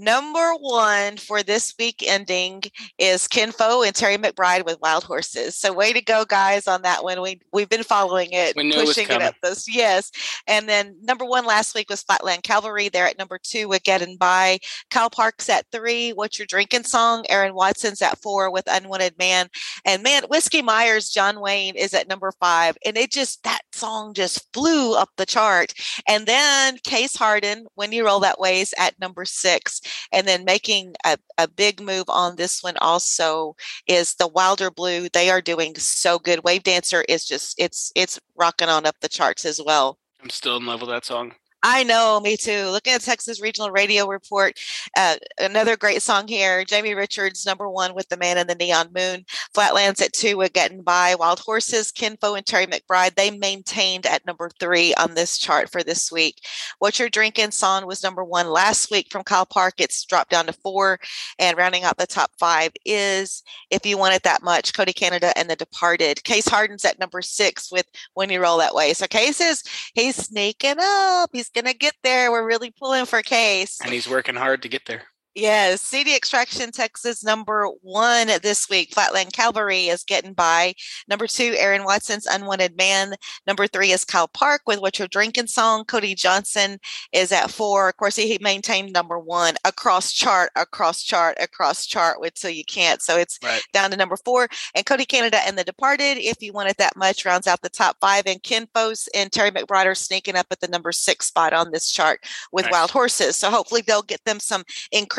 Number 0.00 0.52
one 0.60 1.16
for 1.16 1.42
this 1.42 1.74
week 1.76 2.04
ending 2.06 2.62
is 2.98 3.26
Ken 3.26 3.50
Fo 3.50 3.82
and 3.82 3.92
Terry 3.92 4.16
McBride 4.16 4.64
with 4.64 4.80
Wild 4.80 5.02
Horses. 5.02 5.58
So 5.58 5.72
way 5.72 5.92
to 5.92 6.00
go, 6.00 6.24
guys, 6.24 6.68
on 6.68 6.82
that 6.82 7.02
one. 7.02 7.20
We 7.20 7.40
we've 7.52 7.68
been 7.68 7.82
following 7.82 8.28
it, 8.30 8.54
pushing 8.54 9.08
it, 9.08 9.10
it 9.10 9.22
up 9.22 9.34
this. 9.42 9.66
Yes. 9.66 10.12
And 10.46 10.68
then 10.68 10.96
number 11.02 11.24
one 11.24 11.44
last 11.44 11.74
week 11.74 11.90
was 11.90 12.02
Flatland 12.04 12.44
Cavalry. 12.44 12.88
They're 12.88 13.08
at 13.08 13.18
number 13.18 13.40
two 13.42 13.66
with 13.66 13.82
Getting 13.82 14.16
By. 14.16 14.60
Kyle 14.88 15.10
Park's 15.10 15.48
at 15.48 15.66
three. 15.72 16.10
What's 16.10 16.38
Your 16.38 16.46
Drinking 16.46 16.84
Song? 16.84 17.24
Aaron 17.28 17.56
Watson's 17.56 18.00
at 18.00 18.22
four 18.22 18.52
with 18.52 18.70
Unwanted 18.70 19.18
Man. 19.18 19.48
And 19.84 20.04
man, 20.04 20.22
Whiskey 20.30 20.62
Myers, 20.62 21.10
John 21.10 21.40
Wayne 21.40 21.74
is 21.74 21.92
at 21.92 22.08
number 22.08 22.30
five. 22.38 22.78
And 22.86 22.96
it 22.96 23.10
just 23.10 23.42
that 23.42 23.62
song 23.78 24.14
just 24.14 24.52
flew 24.52 24.94
up 24.94 25.10
the 25.16 25.26
chart. 25.26 25.72
And 26.06 26.26
then 26.26 26.78
Case 26.84 27.16
Harden, 27.16 27.66
When 27.74 27.92
You 27.92 28.04
Roll 28.04 28.20
That 28.20 28.40
Way, 28.40 28.60
is 28.60 28.74
at 28.78 28.98
number 29.00 29.24
six. 29.24 29.80
And 30.12 30.26
then 30.26 30.44
making 30.44 30.94
a, 31.04 31.16
a 31.38 31.48
big 31.48 31.80
move 31.80 32.04
on 32.08 32.36
this 32.36 32.62
one 32.62 32.76
also 32.80 33.56
is 33.86 34.14
the 34.14 34.28
Wilder 34.28 34.70
Blue. 34.70 35.08
They 35.08 35.30
are 35.30 35.40
doing 35.40 35.74
so 35.76 36.18
good. 36.18 36.44
Wave 36.44 36.62
Dancer 36.62 37.04
is 37.08 37.24
just 37.24 37.54
it's 37.58 37.92
it's 37.94 38.18
rocking 38.36 38.68
on 38.68 38.86
up 38.86 38.96
the 39.00 39.08
charts 39.08 39.44
as 39.44 39.60
well. 39.64 39.98
I'm 40.22 40.30
still 40.30 40.56
in 40.56 40.66
love 40.66 40.80
with 40.80 40.90
that 40.90 41.04
song. 41.04 41.34
I 41.62 41.82
know, 41.82 42.20
me 42.20 42.36
too. 42.36 42.66
Looking 42.66 42.92
at 42.92 43.00
Texas 43.00 43.42
Regional 43.42 43.72
Radio 43.72 44.06
Report, 44.06 44.56
uh, 44.96 45.16
another 45.40 45.76
great 45.76 46.02
song 46.02 46.28
here. 46.28 46.64
Jamie 46.64 46.94
Richards, 46.94 47.44
number 47.44 47.68
one 47.68 47.94
with 47.94 48.08
The 48.08 48.16
Man 48.16 48.38
in 48.38 48.46
the 48.46 48.54
Neon 48.54 48.90
Moon. 48.94 49.24
Flatlands 49.54 50.00
at 50.00 50.12
two 50.12 50.36
with 50.36 50.52
Getting 50.52 50.82
By. 50.82 51.16
Wild 51.16 51.40
Horses, 51.40 51.90
Ken 51.90 52.16
Fo 52.20 52.36
and 52.36 52.46
Terry 52.46 52.66
McBride, 52.66 53.16
they 53.16 53.32
maintained 53.32 54.06
at 54.06 54.24
number 54.24 54.50
three 54.60 54.94
on 54.94 55.14
this 55.14 55.36
chart 55.36 55.68
for 55.68 55.82
this 55.82 56.12
week. 56.12 56.46
What 56.78 56.96
You're 56.98 57.08
Drinking 57.08 57.50
song 57.50 57.86
was 57.86 58.04
number 58.04 58.22
one 58.22 58.48
last 58.48 58.92
week 58.92 59.08
from 59.10 59.24
Kyle 59.24 59.46
Park. 59.46 59.74
It's 59.78 60.04
dropped 60.04 60.30
down 60.30 60.46
to 60.46 60.52
four. 60.52 61.00
And 61.40 61.56
rounding 61.56 61.82
out 61.82 61.96
the 61.96 62.06
top 62.06 62.30
five 62.38 62.70
is 62.84 63.42
If 63.70 63.84
You 63.84 63.98
Want 63.98 64.14
It 64.14 64.22
That 64.22 64.44
Much, 64.44 64.74
Cody 64.74 64.92
Canada 64.92 65.36
and 65.36 65.50
The 65.50 65.56
Departed. 65.56 66.22
Case 66.22 66.46
Harden's 66.46 66.84
at 66.84 67.00
number 67.00 67.20
six 67.20 67.72
with 67.72 67.86
When 68.14 68.30
You 68.30 68.40
Roll 68.40 68.58
That 68.58 68.74
Way. 68.74 68.92
So 68.94 69.08
Case 69.08 69.40
is, 69.40 69.64
he's 69.94 70.14
sneaking 70.14 70.76
up. 70.80 71.30
He's 71.32 71.47
he's 71.48 71.62
gonna 71.62 71.74
get 71.74 71.94
there. 72.02 72.30
We're 72.30 72.46
really 72.46 72.70
pulling 72.70 73.06
for 73.06 73.22
Case, 73.22 73.78
and 73.82 73.92
he's 73.92 74.08
working 74.08 74.34
hard 74.34 74.62
to 74.62 74.68
get 74.68 74.82
there. 74.86 75.02
Yes, 75.38 75.82
CD 75.82 76.16
Extraction 76.16 76.72
Texas 76.72 77.22
number 77.22 77.68
one 77.82 78.26
this 78.42 78.68
week. 78.68 78.92
Flatland 78.92 79.32
Cavalry 79.32 79.86
is 79.86 80.02
getting 80.02 80.32
by. 80.32 80.74
Number 81.06 81.28
two, 81.28 81.54
Aaron 81.56 81.84
Watson's 81.84 82.26
Unwanted 82.26 82.76
Man. 82.76 83.14
Number 83.46 83.68
three 83.68 83.92
is 83.92 84.04
Kyle 84.04 84.26
Park 84.26 84.62
with 84.66 84.80
What 84.80 84.98
You're 84.98 85.06
Drinking 85.06 85.46
song. 85.46 85.84
Cody 85.84 86.16
Johnson 86.16 86.80
is 87.12 87.30
at 87.30 87.52
four. 87.52 87.88
Of 87.88 87.98
course, 87.98 88.16
he 88.16 88.36
maintained 88.40 88.92
number 88.92 89.16
one 89.16 89.54
across 89.64 90.10
chart, 90.12 90.50
across 90.56 91.04
chart, 91.04 91.36
across 91.38 91.86
chart 91.86 92.20
with 92.20 92.36
So 92.36 92.48
You 92.48 92.64
Can't. 92.64 93.00
So 93.00 93.16
it's 93.16 93.38
Right. 93.40 93.62
down 93.72 93.92
to 93.92 93.96
number 93.96 94.16
four. 94.16 94.48
And 94.74 94.84
Cody 94.86 95.04
Canada 95.04 95.38
and 95.46 95.56
The 95.56 95.62
Departed, 95.62 96.18
if 96.18 96.42
you 96.42 96.52
want 96.52 96.70
it 96.70 96.78
that 96.78 96.96
much, 96.96 97.24
rounds 97.24 97.46
out 97.46 97.62
the 97.62 97.68
top 97.68 97.96
five. 98.00 98.24
And 98.26 98.42
Ken 98.42 98.66
Fose 98.74 99.06
and 99.14 99.30
Terry 99.30 99.52
McBride 99.52 99.86
are 99.86 99.94
sneaking 99.94 100.34
up 100.34 100.46
at 100.50 100.58
the 100.58 100.66
number 100.66 100.90
six 100.90 101.26
spot 101.26 101.52
on 101.52 101.70
this 101.70 101.92
chart 101.92 102.24
with 102.50 102.64
Nice. 102.64 102.72
Wild 102.72 102.90
Horses. 102.90 103.36
So 103.36 103.52
hopefully 103.52 103.82
they'll 103.86 104.02
get 104.02 104.24
them 104.24 104.40
some 104.40 104.64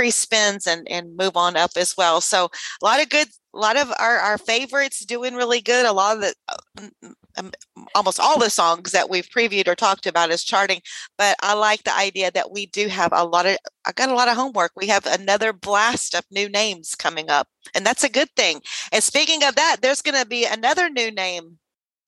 increased 0.09 0.19
spins 0.21 0.67
and 0.67 0.87
and 0.89 1.15
move 1.17 1.35
on 1.37 1.55
up 1.55 1.71
as 1.75 1.95
well. 1.97 2.21
So 2.21 2.45
a 2.81 2.85
lot 2.85 3.01
of 3.01 3.09
good, 3.09 3.27
a 3.53 3.57
lot 3.59 3.77
of 3.77 3.91
our 3.99 4.17
our 4.17 4.37
favorites 4.37 5.05
doing 5.05 5.35
really 5.35 5.61
good. 5.61 5.85
A 5.85 5.93
lot 5.93 6.17
of 6.17 6.21
the. 6.21 6.33
uh, 6.47 7.09
Um, 7.37 7.51
almost 7.95 8.19
all 8.19 8.37
the 8.39 8.49
songs 8.49 8.91
that 8.91 9.09
we've 9.09 9.29
previewed 9.29 9.67
or 9.67 9.75
talked 9.75 10.05
about 10.07 10.31
is 10.31 10.43
charting, 10.43 10.81
but 11.17 11.35
I 11.41 11.53
like 11.53 11.83
the 11.83 11.95
idea 11.95 12.31
that 12.31 12.51
we 12.51 12.65
do 12.65 12.89
have 12.89 13.11
a 13.13 13.23
lot 13.23 13.45
of. 13.45 13.55
I 13.85 13.91
got 13.93 14.09
a 14.09 14.15
lot 14.15 14.27
of 14.27 14.35
homework. 14.35 14.71
We 14.75 14.87
have 14.87 15.05
another 15.05 15.53
blast 15.53 16.15
of 16.15 16.25
new 16.31 16.49
names 16.49 16.95
coming 16.95 17.29
up, 17.29 17.47
and 17.73 17.85
that's 17.85 18.03
a 18.03 18.09
good 18.09 18.29
thing. 18.35 18.61
And 18.91 19.03
speaking 19.03 19.43
of 19.45 19.55
that, 19.55 19.77
there's 19.81 20.01
going 20.01 20.19
to 20.21 20.27
be 20.27 20.43
another 20.45 20.89
new 20.89 21.11
name. 21.11 21.59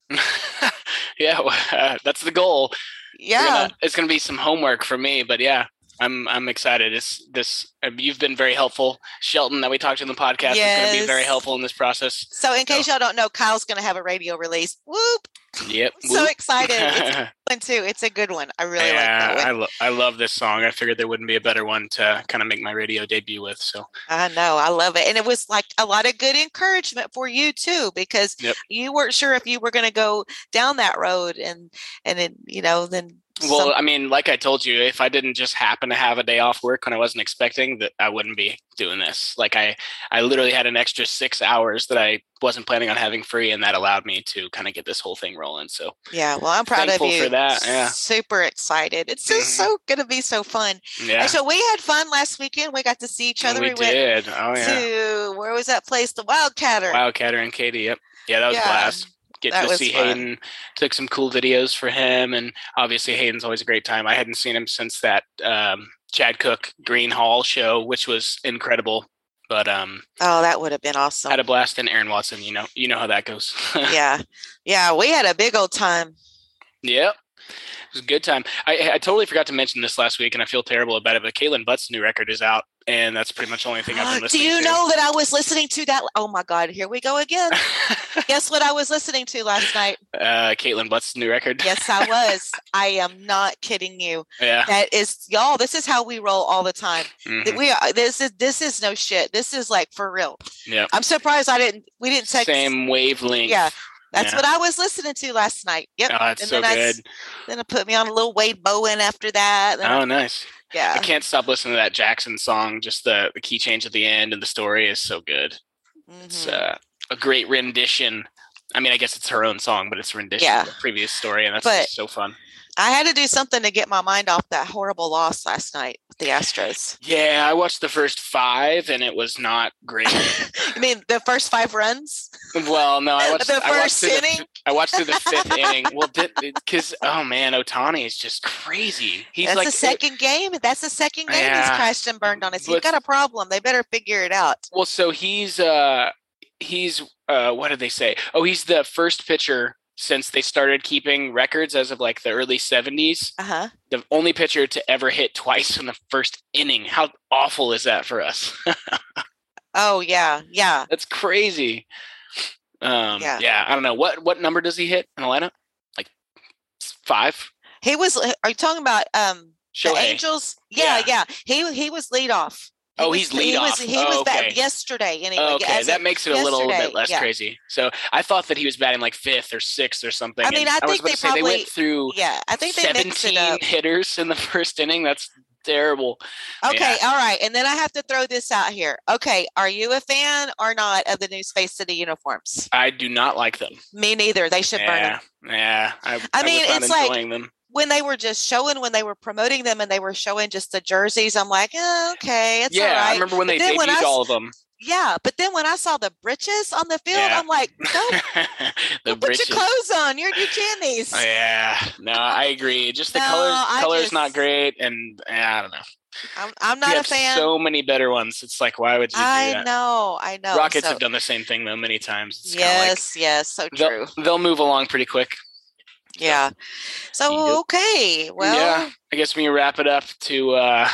yeah, 1.20 1.40
well, 1.40 1.56
uh, 1.72 1.98
that's 2.04 2.22
the 2.22 2.32
goal. 2.32 2.74
Yeah, 3.20 3.46
gonna- 3.48 3.76
it's 3.82 3.96
going 3.96 4.08
to 4.10 4.14
be 4.14 4.20
some 4.20 4.38
homework 4.40 4.84
for 4.84 4.98
me, 4.98 5.24
but 5.24 5.40
yeah, 5.40 5.68
I'm 6.02 6.28
I'm 6.28 6.50
excited. 6.50 6.94
It's 6.94 7.26
this. 7.32 7.68
uh, 7.84 7.92
You've 7.96 8.20
been 8.20 8.36
very 8.36 8.54
helpful, 8.56 9.00
Shelton, 9.20 9.62
that 9.62 9.70
we 9.70 9.78
talked 9.78 10.00
to 10.00 10.04
in 10.04 10.08
the 10.08 10.14
podcast. 10.16 10.54
is 10.54 10.58
going 10.58 10.94
to 10.96 11.00
be 11.02 11.06
very 11.08 11.24
helpful 11.24 11.54
in 11.56 11.62
this 11.62 11.72
process. 11.74 12.26
So, 12.32 12.54
in 12.56 12.66
case 12.66 12.88
y'all 12.88 12.98
don't 13.00 13.16
know, 13.16 13.30
Kyle's 13.30 13.64
going 13.66 13.78
to 13.78 13.84
have 13.84 13.96
a 13.98 14.04
radio 14.04 14.36
release. 14.36 14.78
Whoop! 14.86 15.28
Yep. 15.68 15.94
So 16.02 16.26
excited. 16.26 16.76
It's 16.78 17.16
a 17.18 17.32
one 17.50 17.60
too. 17.60 17.84
It's 17.86 18.02
a 18.04 18.10
good 18.10 18.32
one. 18.32 18.50
I 18.58 18.64
really 18.64 18.78
like 18.86 18.94
yeah, 18.94 19.36
that 19.36 19.46
I, 19.48 19.52
one. 19.52 19.62
lo- 19.62 19.68
I 19.80 19.90
love 19.90 20.18
this 20.18 20.32
song. 20.32 20.64
I 20.64 20.72
figured 20.72 20.98
there 20.98 21.08
wouldn't 21.08 21.28
be 21.28 21.36
a 21.36 21.42
better 21.42 21.66
one 21.66 21.88
to 21.92 22.24
kind 22.28 22.42
of 22.42 22.48
make 22.48 22.62
my 22.62 22.72
radio 22.72 23.06
debut 23.06 23.42
with. 23.42 23.58
So 23.60 23.86
I 24.10 24.30
know. 24.30 24.58
I 24.58 24.70
love 24.70 24.96
it. 24.96 25.08
And 25.08 25.18
it 25.18 25.26
was 25.26 25.48
like 25.50 25.66
a 25.78 25.86
lot 25.86 26.08
of 26.08 26.18
good 26.18 26.36
encouragement 26.36 27.14
for 27.14 27.28
you 27.28 27.52
too, 27.54 27.92
because 27.96 28.36
Yep. 28.40 28.56
you 28.70 28.92
weren't 28.94 29.14
sure 29.14 29.34
if 29.34 29.46
you 29.46 29.60
were 29.60 29.72
going 29.72 29.86
to 29.86 29.94
go 29.94 30.26
down 30.52 30.78
that 30.78 30.98
road 30.98 31.38
and, 31.38 31.70
and 32.06 32.18
it, 32.20 32.34
you 32.48 32.62
know, 32.64 32.88
then. 32.88 33.18
Well, 33.50 33.60
some- 33.68 33.74
I 33.76 33.82
mean, 33.82 34.10
like 34.10 34.30
I 34.30 34.36
told 34.36 34.66
you, 34.66 34.82
if 34.82 35.02
I 35.02 35.10
didn't 35.10 35.36
just 35.36 35.54
happen 35.56 35.90
to 35.90 35.96
have 35.96 36.18
a 36.18 36.24
day 36.24 36.40
off 36.40 36.62
work 36.64 36.86
when 36.86 36.94
I 36.94 36.98
wasn't 36.98 37.22
expecting, 37.22 37.80
that 37.80 37.94
I 38.00 38.10
wouldn't 38.10 38.38
be 38.38 38.58
doing 38.78 39.00
this. 39.00 39.36
Like 39.38 39.56
I, 39.56 39.76
I 40.12 40.22
literally 40.22 40.52
had 40.52 40.66
an 40.66 40.78
extra 40.78 41.06
six 41.06 41.42
hours 41.42 41.88
that 41.88 41.98
I 41.98 42.22
wasn't 42.42 42.66
planning 42.66 42.90
on 42.90 42.98
having 42.98 43.22
free, 43.22 43.52
and 43.52 43.64
that 43.64 43.76
allowed 43.76 44.06
me 44.06 44.22
to 44.28 44.50
kind 44.50 44.68
of 44.68 44.74
get 44.74 44.86
this 44.86 45.00
whole 45.00 45.16
thing 45.16 45.38
rolling. 45.38 45.68
So 45.68 45.92
yeah, 46.12 46.38
well, 46.38 46.52
I'm 46.52 46.66
proud 46.66 46.90
of 46.90 47.00
you. 47.02 47.24
for 47.24 47.30
that, 47.30 47.64
yeah. 47.66 47.88
Super 47.88 48.42
excited. 48.42 49.10
It's 49.10 49.26
just 49.26 49.60
Mhm. 49.60 49.64
so 49.64 49.78
going 49.88 50.00
to 50.00 50.06
be 50.06 50.22
so 50.22 50.42
fun. 50.44 50.80
yeah, 51.04 51.22
And 51.22 51.30
so 51.30 51.44
we 51.44 51.56
had 51.72 51.78
fun 51.80 52.10
last 52.10 52.40
weekend. 52.40 52.74
We 52.74 52.82
got 52.84 53.00
to 53.02 53.08
see 53.08 53.30
each 53.30 53.46
other. 53.46 53.60
we, 53.62 53.68
went 53.68 53.78
did. 53.80 54.28
Oh 54.30 54.54
yeah, 54.56 54.80
to, 55.30 55.34
where 55.38 55.54
was 55.54 55.68
that 55.68 55.86
place? 55.86 56.14
The 56.14 56.24
Wildcatter. 56.24 56.92
Wildcatter 56.92 57.42
and 57.44 57.54
Katy. 57.54 57.82
Yep, 57.82 58.00
yeah, 58.28 58.40
that 58.40 58.48
was 58.48 58.56
Yeah, 58.58 58.64
blast. 58.64 59.08
Getting 59.42 59.60
that 59.62 59.70
to 59.70 59.78
see 59.78 59.92
fun. 59.92 60.08
Hayden, 60.08 60.38
took 60.76 60.94
some 60.94 61.08
cool 61.08 61.32
videos 61.32 61.76
for 61.76 61.90
him, 61.90 62.34
and 62.34 62.54
obviously 62.78 63.16
Hayden's 63.16 63.44
always 63.44 63.62
a 63.62 63.66
great 63.66 63.84
time. 63.86 64.06
I 64.08 64.14
hadn't 64.14 64.36
seen 64.36 64.56
him 64.56 64.68
since 64.68 65.02
that 65.02 65.24
um, 65.44 65.90
Chad 66.12 66.40
Cook 66.40 66.74
Green 66.86 67.12
Hall 67.12 67.44
show, 67.44 67.84
which 67.84 68.08
was 68.08 68.38
incredible. 68.44 69.06
But 69.50 69.68
um, 69.68 70.04
Oh, 70.22 70.42
that 70.42 70.62
would 70.62 70.72
have 70.72 70.80
been 70.82 70.96
awesome. 70.96 71.30
had 71.30 71.40
a 71.42 71.44
blast 71.44 71.78
and 71.78 71.90
Aaron 71.90 72.08
Watson. 72.10 72.42
You 72.42 72.54
know, 72.54 72.66
you 72.74 72.88
know 72.88 72.98
how 72.98 73.08
that 73.08 73.26
goes. 73.26 73.54
yeah. 73.76 74.22
Yeah. 74.64 74.96
We 74.96 75.10
had 75.10 75.26
a 75.26 75.36
big 75.36 75.56
old 75.56 75.74
time. 75.74 76.16
Yep. 76.84 77.16
It 77.50 77.96
was 77.96 78.02
a 78.04 78.06
good 78.06 78.24
time. 78.24 78.46
I, 78.66 78.92
I 78.94 78.98
totally 78.98 79.26
forgot 79.26 79.48
to 79.48 79.54
mention 79.54 79.82
this 79.82 79.98
last 79.98 80.20
week, 80.20 80.34
and 80.34 80.42
I 80.42 80.46
feel 80.46 80.64
terrible 80.64 80.96
about 80.96 81.18
it. 81.18 81.24
But 81.24 81.34
Kaitlin 81.34 81.66
Butts' 81.66 81.92
new 81.92 82.02
record 82.02 82.30
is 82.30 82.42
out, 82.42 82.64
and 82.88 83.16
that's 83.16 83.32
pretty 83.32 83.50
much 83.52 83.64
the 83.64 83.70
only 83.70 83.82
thing 83.82 83.98
I've 84.00 84.14
been 84.16 84.24
listening 84.24 84.42
to. 84.42 84.48
Do 84.48 84.54
you 84.54 84.58
to. 84.60 84.64
know 84.66 84.88
that 84.90 85.00
I 85.00 85.12
was 85.16 85.32
listening 85.32 85.68
to 85.70 85.86
that? 85.86 86.02
Oh 86.16 86.28
my 86.28 86.44
God, 86.44 86.70
here 86.70 86.88
we 86.88 87.00
go 87.02 87.18
again. 87.18 87.52
Guess 88.28 88.50
what 88.52 88.62
I 88.62 88.72
was 88.72 88.90
listening 88.90 89.26
to 89.28 89.44
last 89.44 89.74
night? 89.76 89.98
uh, 90.20 90.50
Kaitlin 90.58 90.90
Butts' 90.90 91.16
new 91.16 91.30
record. 91.30 91.62
Yes, 91.64 91.90
I 91.90 92.06
was. 92.10 92.52
I 92.74 92.88
am 92.88 93.26
not 93.26 93.60
kidding 93.62 94.00
you. 94.00 94.26
Yeah. 94.42 94.64
That 94.68 94.94
is 94.94 95.26
y'all, 95.30 95.58
this 95.58 95.76
is 95.76 95.86
how 95.86 96.04
we 96.04 96.20
roll 96.20 96.44
all 96.46 96.64
the 96.64 96.74
time. 96.74 97.06
Mhm, 97.26 97.58
We 97.58 97.72
are 97.72 97.94
this 97.94 98.20
is 98.22 98.32
this 98.40 98.62
is 98.62 98.82
no 98.82 98.96
shit. 98.96 99.32
This 99.32 99.54
is 99.54 99.70
like 99.70 99.90
for 99.94 100.12
real. 100.12 100.38
Yeah. 100.68 100.88
I'm 100.94 101.04
surprised 101.04 101.50
I 101.50 101.58
didn't 101.58 101.86
we 102.00 102.10
didn't 102.10 102.30
text 102.30 102.48
Same 102.48 102.88
wavelength. 102.88 103.50
Yeah, 103.50 103.70
That's 104.12 104.32
Yeah. 104.32 104.38
what 104.38 104.46
I 104.46 104.58
was 104.58 104.78
listening 104.78 105.14
to 105.16 105.34
last 105.34 105.66
night. 105.66 105.90
Yep. 105.98 106.12
Oh, 106.14 106.18
that's 106.20 106.42
and 106.42 106.50
so 106.50 106.62
then 106.62 106.72
I 106.72 106.76
good. 106.76 106.96
s- 106.96 107.02
then 107.48 107.60
it 107.60 107.68
put 107.68 107.88
me 107.88 107.96
on 107.96 108.08
a 108.08 108.14
little 108.14 108.34
Wade 108.34 108.62
Bowen 108.64 109.00
after 109.00 109.32
that. 109.32 109.78
oh, 109.80 109.84
I- 109.84 110.02
Oh, 110.02 110.06
nice. 110.74 110.98
I 110.98 111.00
can't 111.00 111.24
stop 111.24 111.48
listening 111.48 111.74
to 111.74 111.78
that 111.78 111.94
Jackson 111.94 112.38
song. 112.38 112.82
Just 112.82 113.04
the, 113.04 113.32
the 113.34 113.42
key 113.42 113.60
change 113.60 113.86
at 113.86 113.92
the 113.92 114.06
end 114.06 114.34
and 114.34 114.42
the 114.42 114.46
story 114.48 114.90
is 114.90 115.02
so 115.02 115.22
good. 115.22 115.58
It's 116.24 116.46
Mhm. 116.46 116.54
uh, 116.54 116.76
a 117.10 117.16
great 117.16 117.48
rendition. 117.50 118.26
I 118.76 118.80
mean, 118.80 118.92
I 118.92 118.98
guess 118.98 119.16
it's 119.16 119.30
her 119.30 119.44
own 119.44 119.60
song, 119.60 119.90
but 119.90 120.00
it's 120.00 120.14
a 120.14 120.18
rendition 120.18 120.46
Yeah. 120.46 120.62
of 120.62 120.68
the 120.68 120.74
previous 120.80 121.12
story, 121.12 121.46
and 121.46 121.56
that's 121.56 121.66
But- 121.66 121.90
so 121.90 122.08
fun. 122.08 122.36
I 122.78 122.92
had 122.92 123.06
to 123.06 123.14
do 123.14 123.28
something 123.28 123.62
to 123.64 123.70
get 123.70 123.90
my 123.90 124.00
mind 124.00 124.30
off 124.30 124.48
that 124.50 124.66
horrible 124.68 125.12
loss 125.12 125.46
last 125.46 125.74
night 125.74 126.00
with 126.08 126.20
the 126.20 126.28
Astros. 126.28 126.96
Yeah, 127.02 127.46
I 127.46 127.52
watched 127.52 127.82
the 127.82 127.90
first 127.90 128.22
five, 128.22 128.90
and 128.90 129.04
it 129.04 129.14
was 129.14 129.38
not 129.38 129.74
great. 129.86 130.08
I 130.76 130.80
mean, 130.80 131.04
the 131.10 131.20
first 131.20 131.52
five 131.52 131.74
runs. 131.74 132.30
well, 132.56 133.02
no, 133.02 133.18
I 133.18 133.30
watched 133.32 133.48
The 133.48 133.56
I 133.62 133.72
watched 133.72 133.82
first 133.82 134.02
the 134.02 134.18
inning? 134.18 134.38
fi- 134.38 134.46
I 134.68 134.72
watched 134.72 134.96
through 134.96 135.04
the 135.04 135.12
fifth 135.20 135.52
inning. 135.58 135.86
Well, 135.94 136.10
because 136.56 136.96
oh 137.04 137.26
man, 137.26 137.52
Otani 137.52 138.06
is 138.06 138.16
just 138.16 138.42
crazy. 138.44 139.28
He's 139.34 139.48
That's 139.48 139.58
like 139.58 139.66
the 139.68 139.72
second 139.74 140.18
game. 140.18 140.54
That's 140.64 140.80
the 140.80 140.90
second 140.90 141.28
game 141.28 141.54
he's 141.54 141.66
crashed 141.72 142.08
and 142.08 142.22
burned 142.22 142.42
on 142.46 142.54
us. 142.54 142.66
He's 142.66 142.80
got 142.80 142.94
a 142.96 143.02
problem. 143.02 143.50
They 143.50 143.60
better 143.60 143.84
figure 143.92 144.24
it 144.24 144.32
out. 144.32 144.70
Well, 144.72 144.86
so 144.86 145.12
he's 145.12 145.60
uh 145.60 146.12
he's 146.62 147.02
uh 147.28 147.52
what 147.54 147.70
did 147.70 147.80
they 147.80 147.90
say? 147.90 148.16
Oh, 148.34 148.44
he's 148.44 148.64
the 148.66 148.84
first 148.84 149.28
pitcher 149.28 149.76
since 149.98 150.30
they 150.30 150.42
started 150.42 150.84
keeping 150.84 151.32
records 151.32 151.76
as 151.76 151.92
of 151.92 152.00
like 152.00 152.22
the 152.24 152.32
early 152.32 152.58
70s. 152.58 153.34
Uh 153.38 153.44
huh. 153.44 153.68
The 153.92 154.04
only 154.10 154.34
pitcher 154.34 154.66
to 154.68 154.92
ever 154.92 155.10
hit 155.10 155.36
twice 155.36 155.78
in 155.78 155.86
the 155.86 155.98
first 156.10 156.42
inning. 156.54 156.86
How 156.86 157.10
awful 157.30 157.74
is 157.74 157.84
that 157.84 158.06
for 158.06 158.22
us? 158.22 158.58
Oh 159.74 160.02
yeah, 160.02 160.42
yeah. 160.52 160.86
That's 160.90 161.06
crazy. 161.06 161.88
Um 162.82 163.22
Yeah. 163.22 163.40
yeah. 163.40 163.64
I 163.66 163.74
don't 163.74 163.84
know. 163.84 163.94
What 163.94 164.22
what 164.24 164.42
number 164.42 164.60
does 164.62 164.76
he 164.76 164.86
hit 164.88 165.08
in 165.18 165.24
the 165.24 165.30
lineup? 165.30 165.52
Like 165.98 166.10
5? 167.06 167.52
He 167.82 167.96
was. 167.96 168.18
Are 168.18 168.50
you 168.50 168.56
talking 168.56 168.82
about 168.82 169.06
um 169.14 169.54
the 169.84 169.90
Shohei. 169.90 170.12
Angels? 170.12 170.56
Yeah, 170.70 171.02
yeah. 171.08 171.24
He 171.46 171.72
he 171.74 171.90
was 171.90 172.12
lead 172.12 172.32
off. 172.32 172.70
Oh, 172.98 173.04
he 173.04 173.08
Oh, 173.08 173.10
was- 173.10 173.20
he's 173.20 173.30
He 173.32 173.58
was 173.58 173.72
leadoff. 173.72 173.86
he 173.86 173.98
Oh, 173.98 174.06
was 174.06 174.18
okay. 174.28 174.52
yesterday 174.54 175.20
anyway. 175.24 175.44
Oh, 175.48 175.56
okay, 175.56 175.84
that 175.84 176.02
makes 176.02 176.28
it 176.28 176.34
a 176.38 176.44
little 176.44 176.68
bit 176.68 176.94
less 176.94 177.10
yeah. 177.10 177.20
crazy. 177.20 177.58
So 177.70 177.90
I 178.12 178.22
thought 178.22 178.48
that 178.48 178.58
he 178.58 178.66
was 178.66 178.78
batting 178.78 179.00
like 179.02 179.16
fifth 179.16 179.54
or 179.54 179.60
sixth 179.60 180.04
or 180.04 180.12
something. 180.12 180.46
I 180.46 180.52
mean, 180.52 180.68
I 180.68 180.80
was 180.84 181.00
think 181.00 181.04
they 181.04 181.16
say 181.16 181.34
they 181.34 181.42
went 181.44 181.68
through 181.68 182.12
Yeah, 182.16 182.40
I 182.48 182.56
think 182.58 182.76
they 182.76 183.38
up. 183.38 183.62
hitters 183.64 184.18
in 184.18 184.28
the 184.28 184.36
first 184.52 184.80
inning. 184.80 185.04
That's 185.04 185.30
terrible. 185.64 186.20
Okay, 186.66 186.98
all 187.04 187.16
right. 187.16 187.38
And 187.42 187.54
then 187.56 187.66
I 187.66 187.76
have 187.76 187.92
to 187.94 188.02
throw 188.04 188.26
this 188.26 188.52
out 188.52 188.72
here. 188.72 188.98
Okay, 189.10 189.48
are 189.56 189.70
you 189.70 189.94
a 189.94 190.00
fan 190.02 190.50
or 190.60 190.74
not 190.74 191.04
of 191.08 191.20
the 191.20 191.28
new 191.28 191.44
Space 191.44 191.72
City 191.74 191.94
uniforms? 191.94 192.68
I 192.74 192.90
do 192.90 193.08
not 193.10 193.38
like 193.38 193.60
them. 193.60 193.74
Me 193.94 194.16
neither. 194.16 194.50
They 194.50 194.62
should 194.64 194.80
burn 194.80 195.02
them. 195.02 195.20
Yeah, 195.46 195.52
yeah. 195.52 195.92
I, 196.04 196.16
I 196.16 196.20
I 196.34 196.44
mean, 196.44 196.62
was 196.62 196.70
not 196.70 196.82
it's 196.82 196.90
like- 196.90 197.08
enjoying 197.10 197.30
them. 197.30 197.52
When 197.72 197.90
they 197.90 198.02
were 198.02 198.18
just 198.18 198.46
showing, 198.46 198.82
when 198.82 198.92
they 198.92 199.04
were 199.04 199.16
promoting 199.16 199.64
them, 199.64 199.82
and 199.82 199.90
they 199.90 200.00
were 200.00 200.14
showing 200.14 200.50
just 200.50 200.72
the 200.72 200.82
jerseys, 200.82 201.36
I'm 201.36 201.50
like, 201.50 201.72
oh, 201.76 202.16
okay, 202.16 202.64
it's 202.64 202.78
all 202.78 202.86
Yeah, 202.86 203.02
I 203.06 203.14
remember 203.14 203.38
when 203.38 203.48
But 203.48 203.54
they 203.54 203.58
then 203.60 203.78
when 203.78 203.90
I 203.90 203.96
debuted 203.96 204.04
all 204.04 204.22
of 204.22 204.28
them. 204.28 204.52
Yeah, 204.84 205.18
but 205.24 205.38
then 205.38 205.54
when 205.54 205.68
I 205.68 205.76
saw 205.76 205.98
the 205.98 206.12
breeches 206.24 206.74
on 206.74 206.88
the 206.88 206.98
field, 207.06 207.20
Yeah. 207.20 207.40
I'm 207.40 207.48
like, 207.48 207.72
go, 207.78 208.10
the 209.06 209.12
put 209.16 209.20
britches. 209.20 209.48
your 209.48 209.58
clothes 209.60 209.92
on. 209.96 210.18
You're 210.18 210.36
your 210.36 210.48
oh, 210.48 210.78
jammies. 210.82 211.14
Oh, 211.16 211.22
yeah, 211.22 211.78
no, 212.00 212.14
I 212.14 212.46
agree. 212.46 212.92
Just 212.92 213.14
the 213.14 213.20
No, 213.20 213.26
colors, 213.26 213.54
I 213.54 213.82
colors 213.82 214.12
not 214.12 214.34
great, 214.34 214.76
and 214.80 215.22
I 215.30 215.62
don't 215.62 215.72
know. 215.72 215.78
I'm, 216.36 216.52
I'm 216.62 216.80
not 216.80 216.98
a 216.98 217.04
fan. 217.04 217.38
so 217.38 217.58
many 217.58 217.84
better 217.84 218.10
ones. 218.10 218.42
It's 218.44 218.60
like, 218.60 218.80
why 218.80 218.98
would 218.98 219.14
you 219.14 219.18
do 219.20 219.24
I 219.24 219.64
know, 219.64 220.18
I 220.20 220.40
know. 220.44 220.58
Rockets 220.58 220.86
so, 220.86 220.92
have 220.92 221.00
done 221.00 221.12
the 221.12 221.22
same 221.22 221.44
thing 221.44 221.64
though 221.64 221.76
many 221.76 222.00
times. 222.00 222.42
It's 222.44 222.56
yes, 222.56 223.16
yes, 223.16 223.50
so 223.50 223.70
true. 223.70 224.08
they'll, 224.16 224.24
they'll 224.24 224.40
move 224.40 224.60
along 224.60 224.88
pretty 224.88 225.06
quick. 225.06 225.38
Yeah. 226.22 226.52
So 227.14 227.60
okay, 227.62 228.32
well, 228.34 228.56
yeah, 228.56 228.90
I 229.12 229.16
guess 229.16 229.36
we 229.36 229.44
can 229.44 229.54
wrap 229.54 229.80
it 229.80 229.88
up 229.88 230.06
to 230.22 230.52
uh, 230.52 230.88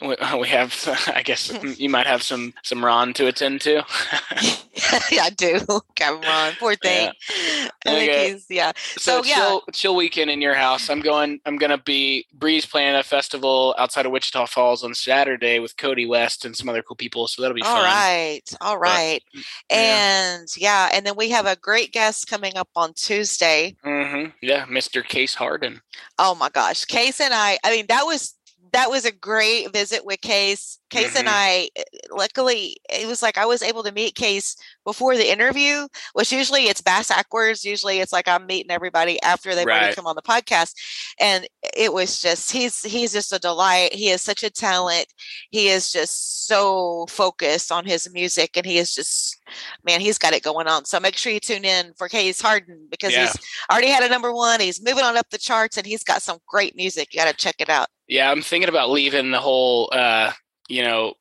We 0.38 0.48
have, 0.48 0.74
I 1.14 1.22
guess, 1.22 1.50
you 1.78 1.88
might 1.88 2.06
have 2.06 2.22
some 2.22 2.52
some 2.62 2.84
Ron 2.84 3.14
to 3.14 3.26
attend 3.28 3.62
to. 3.62 3.76
yeah, 5.10 5.22
I 5.24 5.30
do. 5.34 5.60
Cameron, 5.94 6.54
poor 6.58 6.74
thing. 6.76 7.08
I 7.08 7.70
think 7.84 8.10
Okay. 8.10 8.32
he's 8.32 8.46
yeah. 8.50 8.72
So, 8.98 9.22
So, 9.22 9.24
yeah. 9.24 9.34
chill, 9.36 9.62
chill 9.72 9.96
weekend 9.96 10.30
in 10.30 10.42
your 10.42 10.54
house. 10.54 10.90
I'm 10.90 11.00
going. 11.00 11.40
I'm 11.46 11.56
gonna 11.56 11.78
be 11.78 12.26
Breeze 12.34 12.66
playing 12.66 12.94
a 12.94 13.02
festival 13.02 13.74
outside 13.78 14.04
of 14.06 14.12
Wichita 14.12 14.46
Falls 14.46 14.84
on 14.84 14.94
Saturday 14.94 15.60
with 15.60 15.76
Cody 15.78 16.04
West 16.04 16.44
and 16.44 16.54
some 16.54 16.68
other 16.68 16.82
cool 16.82 16.96
people. 16.96 17.26
So 17.26 17.40
that'll 17.40 17.54
be 17.54 17.62
All 17.62 17.76
fun. 17.76 17.84
right, 17.84 18.42
all 18.60 18.78
right, 18.78 19.22
yeah. 19.70 20.38
and 20.38 20.48
yeah, 20.58 20.90
and 20.92 21.06
then 21.06 21.16
we 21.16 21.30
have 21.30 21.46
a 21.46 21.56
great 21.56 21.92
guest 21.92 22.28
coming 22.28 22.56
up 22.56 22.68
on 22.76 22.92
Tuesday. 22.92 23.74
Mm-hmm. 23.84 24.30
Yeah, 24.42 24.66
Mr. 24.66 25.02
Case 25.02 25.34
Harden. 25.34 25.80
Oh 26.18 26.34
my 26.34 26.50
gosh, 26.50 26.84
Case 26.84 27.18
and 27.20 27.32
I. 27.32 27.58
I 27.64 27.70
mean, 27.70 27.86
that 27.88 28.02
was 28.04 28.34
that 28.72 28.90
was 28.90 29.04
a 29.04 29.12
great 29.12 29.72
visit 29.72 30.04
with 30.04 30.20
Case. 30.20 30.78
Case 30.88 31.16
and 31.16 31.26
Mhm. 31.26 31.32
I. 31.34 31.68
eh, 31.76 31.82
Luckily, 32.10 32.76
it 32.88 33.06
was 33.08 33.20
like 33.20 33.36
I 33.36 33.44
was 33.44 33.60
able 33.60 33.82
to 33.82 33.90
meet 33.92 34.14
Case 34.14 34.56
before 34.84 35.16
the 35.16 35.30
interview, 35.30 35.88
which 36.12 36.30
usually 36.32 36.68
it's 36.68 36.80
bass 36.80 37.08
backwards. 37.08 37.64
Usually, 37.64 37.98
it's 38.00 38.12
like 38.12 38.28
I'm 38.28 38.46
meeting 38.46 38.70
everybody 38.70 39.20
after 39.22 39.54
they've 39.54 39.66
already 39.66 39.94
come 39.94 40.06
on 40.06 40.14
the 40.16 40.22
podcast, 40.22 40.74
and 41.18 41.46
it 41.76 41.92
was 41.92 42.20
just 42.20 42.52
he's 42.52 42.82
he's 42.82 43.12
just 43.12 43.32
a 43.32 43.38
delight. 43.38 43.92
He 43.94 44.10
is 44.10 44.22
such 44.22 44.42
a 44.44 44.50
talent. 44.50 45.06
He 45.50 45.68
is 45.68 45.90
just 45.90 46.46
so 46.46 47.06
focused 47.08 47.72
on 47.72 47.84
his 47.84 48.08
music, 48.12 48.56
and 48.56 48.64
he 48.64 48.78
is 48.78 48.94
just 48.94 49.36
man, 49.84 50.00
he's 50.00 50.18
got 50.18 50.32
it 50.34 50.42
going 50.42 50.68
on. 50.68 50.84
So 50.84 51.00
make 51.00 51.16
sure 51.16 51.32
you 51.32 51.40
tune 51.40 51.64
in 51.64 51.92
for 51.98 52.08
Case 52.08 52.40
Harden 52.40 52.86
because 52.90 53.12
Yeah. 53.12 53.26
he's 53.26 53.36
already 53.70 53.88
had 53.88 54.02
a 54.04 54.08
number 54.08 54.32
one. 54.32 54.60
He's 54.60 54.80
moving 54.82 55.04
on 55.04 55.16
up 55.16 55.30
the 55.30 55.38
charts, 55.38 55.76
and 55.76 55.86
he's 55.86 56.04
got 56.04 56.22
some 56.22 56.38
great 56.46 56.76
music. 56.76 57.12
You 57.12 57.18
got 57.20 57.26
to 57.30 57.34
check 57.34 57.56
it 57.58 57.68
out. 57.68 57.88
Yeah, 58.08 58.30
I'm 58.30 58.42
thinking 58.42 58.68
about 58.68 58.90
leaving 58.90 59.30
the 59.30 59.40
whole, 59.40 59.88
uh, 59.92 60.32
you 60.68 60.82
know, 60.82 61.14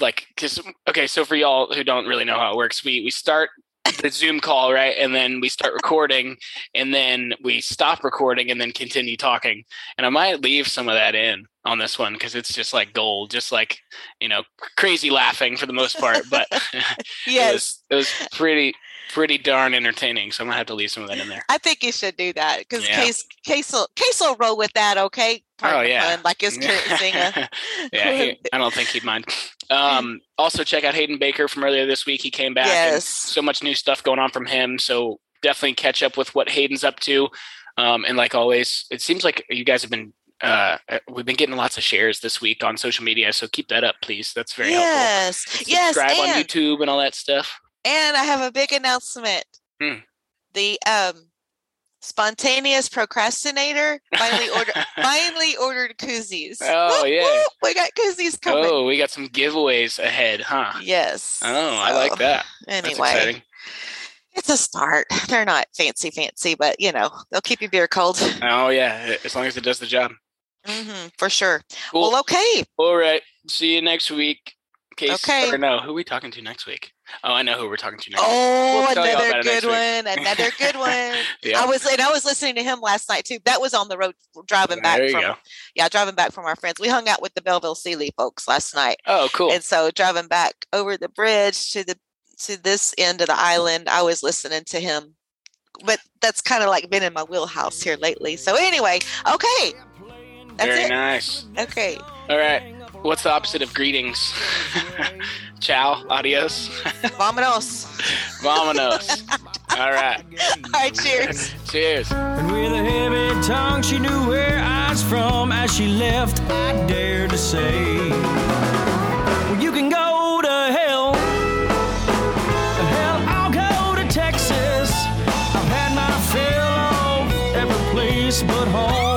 like 0.00 0.26
because 0.34 0.60
okay, 0.88 1.06
so 1.06 1.24
for 1.24 1.36
y'all 1.36 1.72
who 1.72 1.84
don't 1.84 2.06
really 2.06 2.24
know 2.24 2.38
how 2.38 2.52
it 2.52 2.56
works, 2.56 2.84
we 2.84 3.02
we 3.02 3.10
start 3.10 3.50
the 4.00 4.10
Zoom 4.10 4.40
call 4.40 4.72
right, 4.72 4.94
and 4.98 5.14
then 5.14 5.40
we 5.40 5.48
start 5.48 5.74
recording, 5.74 6.36
and 6.74 6.94
then 6.94 7.32
we 7.42 7.60
stop 7.60 8.04
recording, 8.04 8.50
and 8.50 8.60
then 8.60 8.72
continue 8.72 9.16
talking. 9.16 9.64
And 9.96 10.06
I 10.06 10.10
might 10.10 10.42
leave 10.42 10.68
some 10.68 10.88
of 10.88 10.94
that 10.94 11.14
in 11.14 11.46
on 11.64 11.78
this 11.78 11.98
one 11.98 12.14
because 12.14 12.34
it's 12.34 12.52
just 12.52 12.72
like 12.72 12.92
gold, 12.92 13.30
just 13.30 13.52
like 13.52 13.78
you 14.20 14.28
know, 14.28 14.42
crazy 14.76 15.10
laughing 15.10 15.56
for 15.56 15.66
the 15.66 15.72
most 15.72 15.98
part, 15.98 16.24
but 16.30 16.46
it 17.26 17.52
was 17.52 17.82
it 17.90 17.94
was 17.94 18.10
pretty 18.32 18.74
pretty 19.12 19.38
darn 19.38 19.74
entertaining. 19.74 20.32
So 20.32 20.42
I'm 20.42 20.48
gonna 20.48 20.58
have 20.58 20.66
to 20.66 20.74
leave 20.74 20.90
some 20.90 21.02
of 21.02 21.08
that 21.08 21.18
in 21.18 21.28
there. 21.28 21.44
I 21.48 21.58
think 21.58 21.82
you 21.82 21.92
should 21.92 22.16
do 22.16 22.32
that 22.34 22.60
because 22.60 22.88
Yeah. 22.88 23.02
Case 23.04 23.24
Case 23.44 23.72
will 23.72 23.88
Case 23.96 24.20
will 24.20 24.36
roll 24.36 24.56
with 24.56 24.72
that. 24.74 24.98
Okay. 24.98 25.42
Oh, 25.62 25.80
yeah. 25.80 26.14
pun, 26.16 26.22
like 26.24 26.40
his 26.40 26.56
current 26.56 26.98
singer. 26.98 27.48
yeah, 27.92 28.12
he, 28.12 28.40
I 28.52 28.58
don't 28.58 28.72
think 28.72 28.88
he'd 28.90 29.04
mind. 29.04 29.24
Um, 29.70 30.20
also, 30.36 30.64
check 30.64 30.84
out 30.84 30.94
Hayden 30.94 31.18
Baker 31.18 31.48
from 31.48 31.64
earlier 31.64 31.84
this 31.86 32.06
week. 32.06 32.22
He 32.22 32.30
came 32.30 32.54
back. 32.54 32.66
Yes. 32.66 33.04
so 33.04 33.42
much 33.42 33.62
new 33.62 33.74
stuff 33.74 34.02
going 34.02 34.18
on 34.18 34.30
from 34.30 34.46
him. 34.46 34.78
So 34.78 35.20
definitely 35.42 35.74
catch 35.74 36.02
up 36.02 36.16
with 36.16 36.34
what 36.34 36.48
Hayden's 36.50 36.84
up 36.84 37.00
to. 37.00 37.28
Um, 37.76 38.04
and 38.06 38.16
like 38.16 38.34
always, 38.34 38.86
it 38.90 39.02
seems 39.02 39.24
like 39.24 39.44
you 39.50 39.64
guys 39.64 39.82
have 39.82 39.90
been. 39.90 40.12
Uh, 40.40 40.78
we've 41.12 41.26
been 41.26 41.34
getting 41.34 41.56
lots 41.56 41.76
of 41.76 41.82
shares 41.82 42.20
this 42.20 42.40
week 42.40 42.62
on 42.62 42.76
social 42.76 43.04
media, 43.04 43.32
so 43.32 43.48
keep 43.48 43.66
that 43.68 43.82
up, 43.82 43.96
please. 44.00 44.32
That's 44.32 44.52
very 44.54 44.70
helpful. 44.70 44.88
yes. 44.92 45.64
Yes. 45.66 45.94
Subscribe 45.96 46.16
on 46.28 46.40
YouTube 46.42 46.80
and 46.80 46.88
all 46.88 46.98
that 47.00 47.16
stuff. 47.16 47.58
and 47.84 48.16
I 48.16 48.22
have 48.22 48.40
a 48.40 48.52
big 48.52 48.72
announcement. 48.72 49.44
Hmm. 49.82 49.94
The 50.54 50.78
um 50.86 51.27
spontaneous 52.00 52.88
procrastinator 52.88 54.00
finally 54.16 54.48
ordered 54.50 54.74
finally 54.96 55.56
ordered 55.56 55.98
koozies. 55.98 56.58
Oh, 56.62 57.02
Whoop, 57.02 57.10
yeah. 57.10 57.22
whoop, 57.22 57.52
we 57.62 57.74
got 57.74 57.90
koozies 57.94 58.40
coming. 58.40 58.64
Oh, 58.66 58.84
we 58.84 58.96
got 58.98 59.10
some 59.10 59.28
giveaways 59.28 59.98
ahead, 59.98 60.40
huh? 60.40 60.78
Yes. 60.82 61.40
Oh, 61.44 61.48
I 61.76 61.92
like 61.92 62.16
that. 62.18 62.44
Anyway, 62.68 63.42
it's 64.34 64.48
a 64.48 64.56
start. 64.56 65.06
They're 65.28 65.44
not 65.44 65.66
fancy, 65.76 66.10
fancy, 66.10 66.54
but 66.54 66.76
you 66.78 66.92
know 66.92 67.10
they'll 67.30 67.40
keep 67.40 67.60
your 67.60 67.70
beer 67.70 67.88
cold. 67.88 68.18
Oh 68.42 68.68
yeah, 68.68 69.16
as 69.24 69.34
long 69.34 69.46
as 69.46 69.56
it 69.56 69.64
does 69.64 69.78
the 69.78 69.86
job. 69.86 70.12
hmm 70.64 71.08
for 71.18 71.28
sure. 71.28 71.62
Cool. 71.90 72.10
Well, 72.10 72.20
okay. 72.20 72.64
All 72.76 72.96
right. 72.96 73.22
See 73.48 73.74
you 73.74 73.82
next 73.82 74.10
week. 74.10 74.54
Case, 74.96 75.10
Okay. 75.10 75.50
Or 75.50 75.58
no, 75.58 75.78
who 75.78 75.90
are 75.90 75.94
we 75.94 76.02
talking 76.04 76.30
to 76.32 76.42
next 76.42 76.66
week? 76.66 76.92
Oh, 77.24 77.32
I 77.32 77.42
know 77.42 77.58
who 77.58 77.68
we're 77.68 77.76
talking 77.76 77.98
to 77.98 78.10
oh, 78.18 78.86
week. 78.88 78.96
Oh, 78.96 79.02
We'll 79.02 79.10
another 79.10 79.42
good 79.42 79.64
one. 79.64 80.18
Another 80.18 80.50
good 80.58 80.76
one. 80.78 81.54
I 81.56 81.66
was 81.66 81.86
and 81.86 82.00
I 82.00 82.10
was 82.10 82.24
listening 82.24 82.54
to 82.56 82.62
him 82.62 82.80
last 82.80 83.08
night 83.08 83.24
too. 83.24 83.38
That 83.44 83.60
was 83.60 83.74
on 83.74 83.88
the 83.88 83.98
road 83.98 84.14
driving 84.46 84.80
back 84.80 84.98
there 84.98 85.06
you 85.06 85.12
from 85.12 85.20
go. 85.22 85.34
yeah, 85.74 85.88
driving 85.88 86.14
back 86.14 86.32
from 86.32 86.44
our 86.44 86.56
friends. 86.56 86.80
We 86.80 86.88
hung 86.88 87.08
out 87.08 87.22
with 87.22 87.34
the 87.34 87.42
Bellville 87.42 87.74
Sealy 87.74 88.12
folks 88.16 88.46
last 88.48 88.74
night. 88.74 88.98
Oh, 89.06 89.28
cool. 89.32 89.52
And 89.52 89.62
so 89.62 89.90
driving 89.90 90.28
back 90.28 90.66
over 90.72 90.96
the 90.96 91.08
bridge 91.08 91.70
to 91.72 91.84
the 91.84 91.98
to 92.40 92.62
this 92.62 92.94
end 92.98 93.20
of 93.20 93.26
the 93.26 93.36
island, 93.36 93.88
I 93.88 94.02
was 94.02 94.22
listening 94.22 94.64
to 94.66 94.80
him. 94.80 95.14
But 95.84 96.00
that's 96.20 96.40
kind 96.40 96.62
of 96.62 96.70
like 96.70 96.90
been 96.90 97.02
in 97.02 97.12
my 97.12 97.22
wheelhouse 97.24 97.82
here 97.82 97.96
lately. 97.96 98.36
So 98.36 98.56
anyway, 98.56 99.00
okay. 99.32 99.72
That's 100.56 100.70
Very 100.70 100.84
it. 100.84 100.88
nice. 100.88 101.46
Okay. 101.56 101.98
All 102.28 102.36
right. 102.36 102.77
What's 103.02 103.22
the 103.22 103.30
opposite 103.30 103.62
of 103.62 103.72
greetings? 103.74 104.34
Ciao. 105.60 106.04
Adios. 106.08 106.68
Vamonos. 107.16 107.86
Vamonos. 108.42 109.22
All 109.78 109.92
right. 109.92 110.24
All 110.64 110.70
right, 110.72 110.94
cheers. 110.94 111.54
Cheers. 111.70 112.10
And 112.10 112.50
with 112.50 112.72
a 112.72 112.78
heavy 112.78 113.46
tongue, 113.46 113.82
she 113.82 113.98
knew 113.98 114.28
where 114.28 114.58
I 114.58 114.90
was 114.90 115.02
from. 115.02 115.52
As 115.52 115.74
she 115.74 115.86
left, 115.86 116.40
I 116.50 116.86
dared 116.86 117.30
to 117.30 117.38
say, 117.38 118.10
Well, 118.10 119.60
you 119.60 119.70
can 119.70 119.88
go 119.88 120.40
to 120.42 120.72
hell. 120.72 121.14
Hell, 122.94 123.22
I'll 123.28 123.52
go 123.52 123.94
to 124.02 124.08
Texas. 124.08 124.90
I've 125.54 125.68
had 125.68 125.94
my 125.94 126.10
fill 126.32 127.22
of 127.22 127.54
every 127.54 127.92
place 127.92 128.42
but 128.42 128.68
home. 128.68 129.07